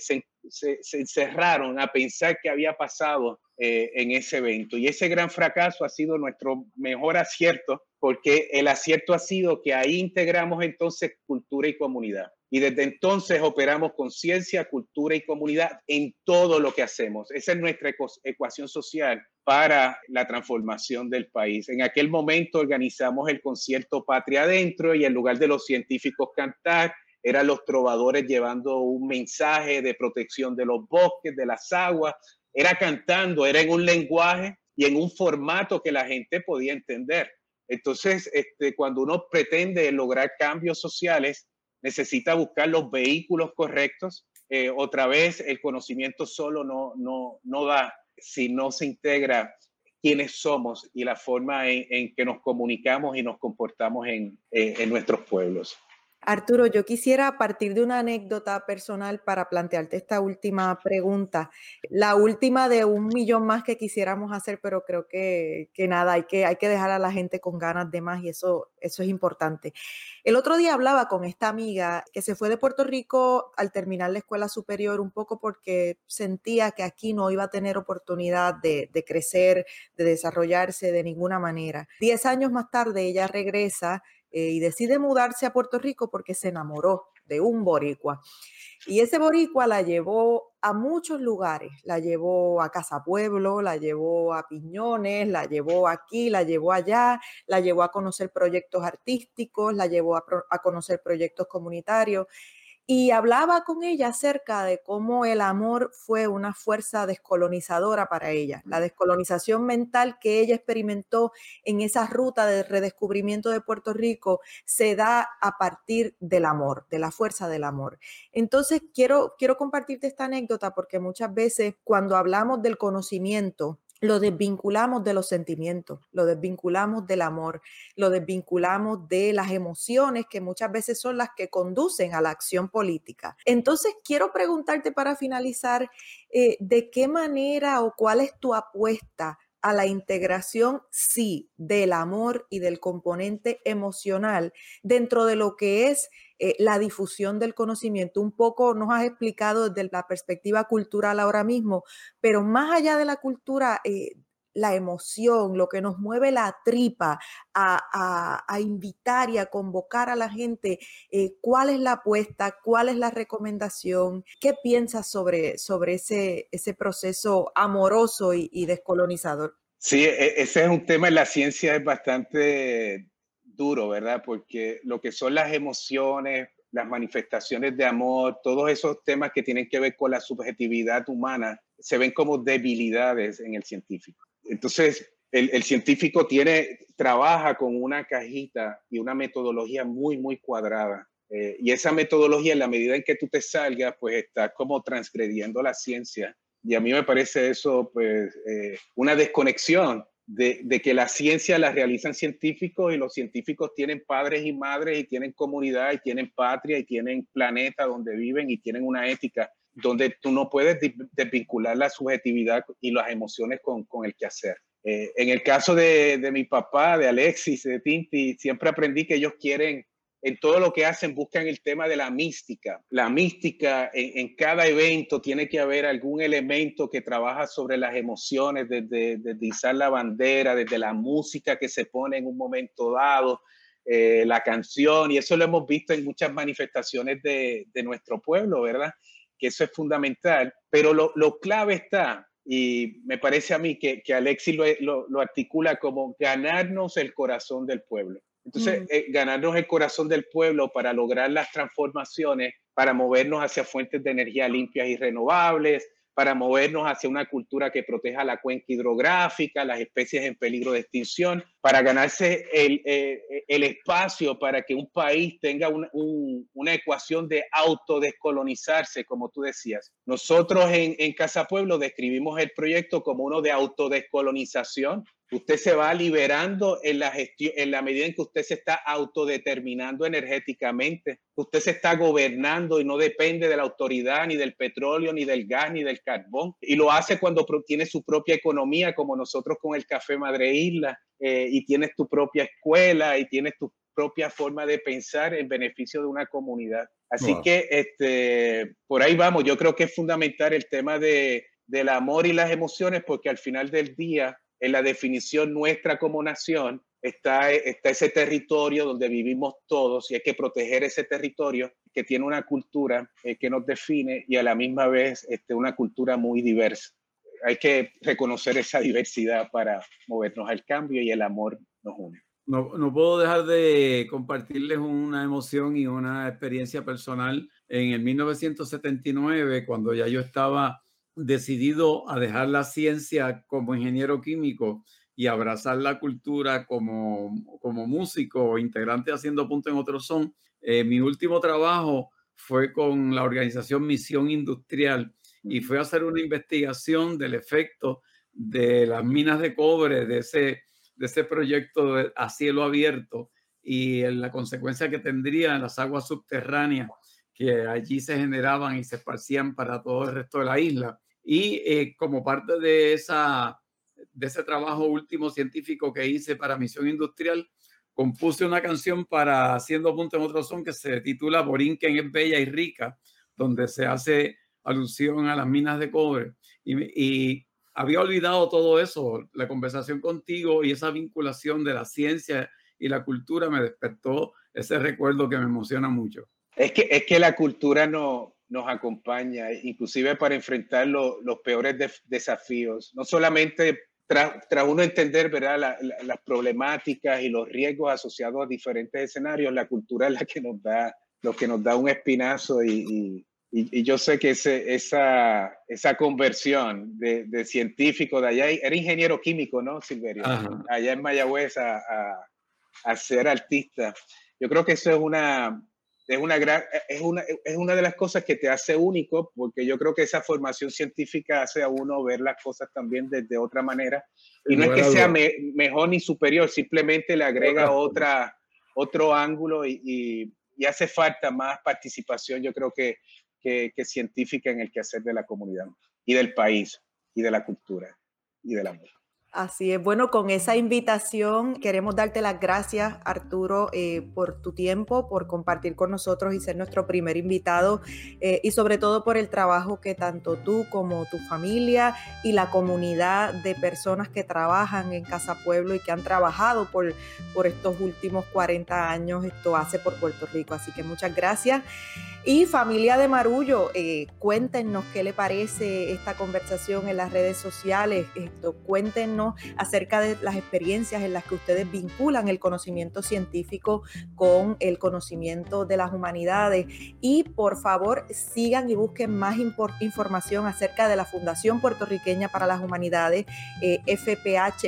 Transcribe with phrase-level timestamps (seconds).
[0.50, 4.78] se, encerraron a pensar qué había pasado eh, en ese evento.
[4.78, 9.74] Y ese gran fracaso ha sido nuestro mejor acierto, porque el acierto ha sido que
[9.74, 12.28] ahí integramos entonces cultura y comunidad.
[12.50, 17.32] Y desde entonces operamos conciencia, cultura y comunidad en todo lo que hacemos.
[17.32, 21.70] Esa es nuestra ecuación social para la transformación del país.
[21.70, 26.94] En aquel momento organizamos el concierto Patria Adentro y en lugar de los científicos cantar,
[27.26, 32.14] eran los trovadores llevando un mensaje de protección de los bosques, de las aguas,
[32.54, 37.32] era cantando, era en un lenguaje y en un formato que la gente podía entender.
[37.68, 41.48] Entonces, este, cuando uno pretende lograr cambios sociales,
[41.82, 44.28] necesita buscar los vehículos correctos.
[44.50, 49.56] Eh, otra vez, el conocimiento solo no, no, no da si no se integra
[50.00, 55.22] quiénes somos y la forma en, que nos comunicamos y nos comportamos en, en nuestros
[55.22, 55.76] pueblos.
[56.26, 61.52] Arturo, yo quisiera partir de una anécdota personal para plantearte esta última pregunta.
[61.90, 66.46] La última de un millón más que quisiéramos hacer, pero creo que, nada, hay que,
[66.46, 69.74] hay que dejar a la gente con ganas de más y eso, eso es importante.
[70.24, 74.10] El otro día hablaba con esta amiga que se fue de Puerto Rico al terminar
[74.10, 78.90] la escuela superior un poco porque sentía que aquí no iba a tener oportunidad de,
[78.92, 81.88] de crecer, de desarrollarse de ninguna manera.
[82.00, 84.04] Diez años más tarde ella regresa
[84.36, 88.22] eh, y decide mudarse a Puerto Rico porque se enamoró de un boricua.
[88.86, 94.34] Y ese boricua la llevó a muchos lugares, la llevó a Casa Pueblo, la llevó
[94.34, 99.88] a Piñones, la llevó aquí, la llevó allá, la llevó a conocer proyectos artísticos, la
[99.88, 102.28] llevó a, a conocer proyectos comunitarios
[102.88, 108.62] y hablaba con ella acerca de cómo el amor fue una fuerza descolonizadora para ella,
[108.66, 111.32] la descolonización mental que ella experimentó
[111.64, 117.00] en esa ruta de redescubrimiento de Puerto Rico se da a partir del amor, de
[117.00, 118.00] la fuerza del amor.
[118.32, 125.04] Entonces, quiero, quiero compartirte esta anécdota porque muchas veces cuando hablamos del conocimiento, lo desvinculamos
[125.04, 127.62] de los sentimientos, lo desvinculamos del amor,
[127.96, 132.70] lo desvinculamos de las emociones que muchas veces son las que conducen a la acción
[132.70, 133.38] política.
[133.46, 135.90] Entonces, quiero preguntarte para finalizar,
[136.30, 142.46] eh, ¿de qué manera o cuál es tu apuesta a la integración, sí, del amor
[142.52, 148.22] y del componente emocional dentro de lo que es eh, la difusión del conocimiento.
[148.22, 151.84] Un poco nos has explicado desde la perspectiva cultural ahora mismo,
[152.22, 154.12] pero más allá de la cultura, eh,
[154.56, 157.20] la emoción, lo que nos mueve la tripa
[157.54, 160.80] a, invitar y a convocar a la gente,
[161.12, 166.74] eh, cuál es la apuesta, cuál es la recomendación, qué piensas sobre, sobre ese, ese
[166.74, 169.58] proceso amoroso y, descolonizador.
[169.78, 173.10] Sí, e, ese es un tema en la ciencia, es bastante
[173.44, 174.24] duro, ¿verdad?
[174.26, 179.68] Porque lo que son las emociones, las manifestaciones de amor, todos esos temas que tienen
[179.70, 184.25] que ver con la subjetividad humana, se ven como debilidades en el científico.
[184.50, 191.10] Entonces, el, científico tiene, trabaja con una cajita y una metodología muy, muy cuadrada.
[191.30, 194.82] Eh, y esa metodología, en la medida en que tú te salgas, pues está como
[194.82, 196.36] transgrediendo la ciencia.
[196.64, 201.60] Y a mí me parece eso, pues, eh, una desconexión de, de, que la ciencia
[201.60, 206.32] la realizan científicos y los científicos tienen padres y madres y tienen comunidad y tienen
[206.34, 210.80] patria y tienen planeta donde viven y tienen una ética donde tú no puedes
[211.12, 214.58] desvincular la subjetividad y las emociones con, con el quehacer.
[214.84, 219.16] Eh, en el caso de, de, mi papá, de Alexis, de Tinti, siempre aprendí que
[219.16, 219.86] ellos quieren,
[220.22, 222.82] en todo lo que hacen, buscan el tema de la mística.
[222.90, 227.96] La mística, en, en cada evento tiene que haber algún elemento que trabaja sobre las
[227.96, 232.92] emociones, desde, desde izar la bandera, desde la música que se pone en un momento
[232.92, 233.42] dado,
[233.86, 238.64] eh, la canción, y eso lo hemos visto en muchas manifestaciones de, de nuestro pueblo,
[238.64, 238.92] ¿verdad?
[239.38, 244.04] Que eso es fundamental, pero lo, lo clave está, y me parece a mí que,
[244.04, 248.20] que Alexis lo, lo, articula como ganarnos el corazón del pueblo.
[248.46, 248.86] Entonces, mm.
[248.92, 254.12] eh, ganarnos el corazón del pueblo para lograr las transformaciones, para movernos hacia fuentes de
[254.12, 259.82] energía limpias y renovables, para movernos hacia una cultura que proteja la cuenca hidrográfica, las
[259.82, 265.38] especies en peligro de extinción, para ganarse el, eh, el espacio para que un país
[265.42, 269.92] tenga una ecuación de autodescolonizarse, como tú decías.
[270.06, 275.04] Nosotros en, en Casa Pueblo describimos el proyecto como uno de autodescolonización,
[275.36, 278.76] Usted se va liberando en la gestión, en la medida en que usted se está
[278.76, 281.20] autodeterminando energéticamente.
[281.36, 285.46] Usted se está gobernando y no depende de la autoridad, ni del petróleo, ni del
[285.46, 286.54] gas, ni del carbón.
[286.62, 290.98] Y lo hace cuando tiene su propia economía, como nosotros con el Café Madre Isla,
[291.20, 296.00] eh, y tienes tu propia escuela y tienes tu propia forma de pensar en beneficio
[296.00, 296.86] de una comunidad.
[297.10, 299.44] Así que este, por ahí vamos.
[299.44, 303.38] Yo creo que es fundamental el tema de, del amor y las emociones, porque al
[303.38, 310.10] final del día en la definición nuestra como nación está, ese territorio donde vivimos todos
[310.10, 314.36] y hay que proteger ese territorio que tiene una cultura eh, que nos define y
[314.36, 316.94] a la misma vez este, una cultura muy diversa.
[317.44, 322.22] Hay que reconocer esa diversidad para movernos al cambio y el amor nos une.
[322.48, 327.50] No, no, puedo dejar de compartirles una emoción y una experiencia personal.
[327.68, 330.85] En el 1979, cuando ya yo estaba
[331.16, 334.84] decidido a dejar la ciencia como ingeniero químico
[335.16, 341.00] y abrazar la cultura como, como músico integrante haciendo punto en otro son, eh, mi
[341.00, 348.02] último trabajo fue con la organización Misión Industrial y fue hacer una investigación del efecto
[348.34, 350.64] de las minas de cobre de ese,
[350.96, 353.32] de ese proyecto a cielo abierto
[353.64, 356.90] y la consecuencia que tendría en las aguas subterráneas
[357.34, 361.00] que allí se generaban y se esparcían para todo el resto de la isla.
[361.26, 363.60] Y eh, como parte de, esa,
[364.14, 367.50] de ese trabajo último científico que hice para Misión Industrial,
[367.94, 372.40] compuse una canción para Haciendo Punto en Otro Son que se titula Borinquen es Bella
[372.40, 372.98] y Rica,
[373.36, 376.34] donde se hace alusión a las minas de cobre.
[376.64, 382.52] Y, y había olvidado todo eso, la conversación contigo y esa vinculación de la ciencia
[382.78, 386.30] y la cultura me despertó ese recuerdo que me emociona mucho.
[386.56, 392.92] Es que, es que la cultura no, nos acompaña, inclusive para enfrentar los peores desafíos,
[392.96, 395.78] no solamente tras, uno entender ¿verdad?
[396.04, 400.62] las problemáticas y los riesgos asociados a diferentes escenarios, la cultura es la que nos
[400.62, 405.96] da, lo que nos da un espinazo y, y, yo sé que ese, esa, esa
[405.96, 410.24] conversión de, de, científico de allá, era ingeniero químico, ¿no, Silverio?
[410.68, 412.28] Allá en Mayagüez a, a,
[412.84, 413.94] a ser artista.
[414.42, 415.64] Yo creo que eso es una,
[416.08, 419.66] es una, gran, es, una, es una de las cosas que te hace único, porque
[419.66, 423.64] yo creo que esa formación científica hace a uno ver las cosas también desde otra
[423.64, 424.06] manera.
[424.46, 428.38] Y no, es que sea mejor ni superior, simplemente le agrega otra,
[428.76, 432.98] otro ángulo y, y, hace falta más participación, yo creo que,
[433.42, 435.66] que, que científica en el quehacer de la comunidad
[436.06, 436.82] y del país
[437.14, 437.98] y de la cultura
[438.44, 438.90] y del amor.
[439.36, 439.84] Así es.
[439.84, 445.76] Bueno, con esa invitación queremos darte las gracias, Arturo, eh, por tu tiempo, por compartir
[445.76, 447.82] con nosotros y ser nuestro primer invitado
[448.22, 452.50] eh, y sobre todo por el trabajo que tanto tú como tu familia y la
[452.50, 456.94] comunidad de personas que trabajan en Casa Pueblo y que han trabajado por,
[457.34, 460.54] por estos últimos 40 años, esto hace por Puerto Rico.
[460.54, 461.62] Así que muchas gracias.
[462.28, 468.08] Y familia de Marullo, eh, cuéntenos qué le parece esta conversación en las redes sociales.
[468.16, 469.25] Esto, cuéntenos
[469.58, 473.82] acerca de las experiencias en las que ustedes vinculan el conocimiento científico
[474.16, 476.68] con el conocimiento de las humanidades.
[477.02, 479.38] Y por favor, sigan y busquen más
[479.80, 483.26] información acerca de la Fundación Puertorriqueña para las Humanidades,
[483.62, 484.66] eh, fphpr.org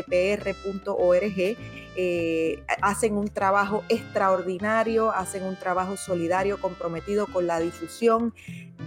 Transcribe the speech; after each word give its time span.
eh, 1.99 2.63
hacen 2.83 3.17
un 3.17 3.27
trabajo 3.27 3.83
extraordinario, 3.89 5.11
hacen 5.11 5.43
un 5.43 5.55
trabajo 5.55 5.97
solidario 5.97 6.61
comprometido 6.61 7.25
con 7.25 7.47
la 7.47 7.59
difusión 7.59 8.35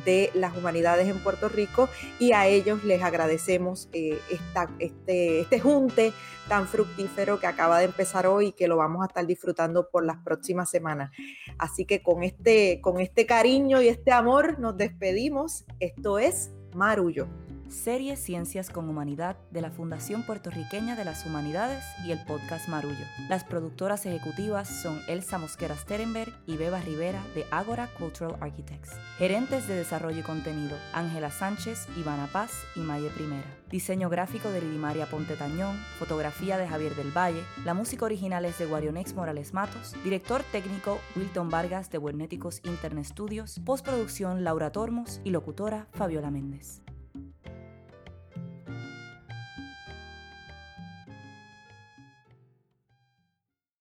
de 0.05 0.31
las 0.35 0.57
humanidades 0.57 1.09
en 1.09 1.19
Puerto 1.19 1.49
Rico 1.49 1.89
y 2.19 2.33
a 2.33 2.47
ellos 2.47 2.85
les 2.85 3.03
agradecemos 3.03 3.89
eh, 3.93 4.19
este, 4.31 5.41
este 5.41 5.61
junte 5.61 6.13
tan 6.49 6.67
fructífero 6.67 7.39
que 7.39 7.47
acaba 7.47 7.79
de 7.79 7.87
empezar 7.87 8.27
hoy 8.27 8.49
y 8.49 8.53
que 8.53 8.69
lo 8.69 8.77
vamos 8.77 9.03
a 9.03 9.07
estar 9.07 9.27
disfrutando 9.27 9.89
por 9.91 10.05
las 10.05 10.19
próximas 10.19 10.69
semanas. 10.69 11.11
Así 11.59 11.85
que 11.85 12.03
con 12.03 12.23
este, 12.23 12.81
con 12.81 13.01
este 13.01 13.27
cariño 13.27 13.81
y 13.81 13.89
este 13.89 14.13
amor 14.13 14.59
nos 14.59 14.77
despedimos. 14.77 15.65
Esto 15.79 16.19
es 16.19 16.51
Marullo 16.75 17.29
serie 17.71 18.17
Ciencias 18.17 18.71
con 18.71 18.89
Humanidad 18.89 19.37
de 19.51 19.61
la 19.61 19.71
Fundación 19.71 20.25
Puertorriqueña 20.25 20.97
de 20.97 21.05
las 21.05 21.25
Humanidades 21.25 21.83
y 22.05 22.13
el 22.13 22.25
podcast 22.25 22.69
Marullo. 22.69 23.05
Las 23.29 23.45
productoras 23.45 24.05
ejecutivas 24.07 24.69
son 24.69 25.01
Elsa 25.09 25.39
Mosquera 25.39 25.77
Sterenberg 25.77 26.33
y 26.47 26.57
Beba 26.57 26.81
Rivera 26.81 27.23
de 27.35 27.45
Agora 27.51 27.89
Cultural 27.99 28.37
Architects. 28.41 28.91
Gerentes 29.19 29.67
de 29.69 29.75
Desarrollo 29.75 30.21
y 30.21 30.23
Contenido, 30.23 30.77
Ángela 30.93 31.31
Sánchez, 31.31 31.87
Ivana 31.97 32.27
Paz 32.33 32.51
y 32.77 32.81
Maye 32.81 33.09
Primera. 33.11 33.47
Diseño 33.71 34.11
gráfico 34.11 34.51
de 34.51 34.61
Lidimaria 34.61 35.07
Ponte 35.07 35.37
Tañón, 35.37 35.77
fotografía 35.99 36.59
de 36.59 36.67
Javier 36.67 36.97
del 36.97 37.17
Valle, 37.17 37.43
la 37.65 37.73
música 37.73 38.05
original 38.05 38.45
es 38.45 38.59
de 38.59 38.67
Guarionex 38.67 39.15
Morales 39.15 39.55
Matos, 39.55 39.95
director 40.03 40.43
técnico 40.51 40.99
Wilton 41.15 41.49
Vargas 41.49 41.89
de 41.91 41.99
Buenéticos 41.99 42.61
Internet 42.65 43.07
Studios, 43.07 43.61
postproducción 43.65 44.43
Laura 44.43 44.73
Tormos 44.73 45.21
y 45.23 45.31
locutora 45.31 45.87
Fabiola 45.93 46.31
Méndez. 46.31 46.83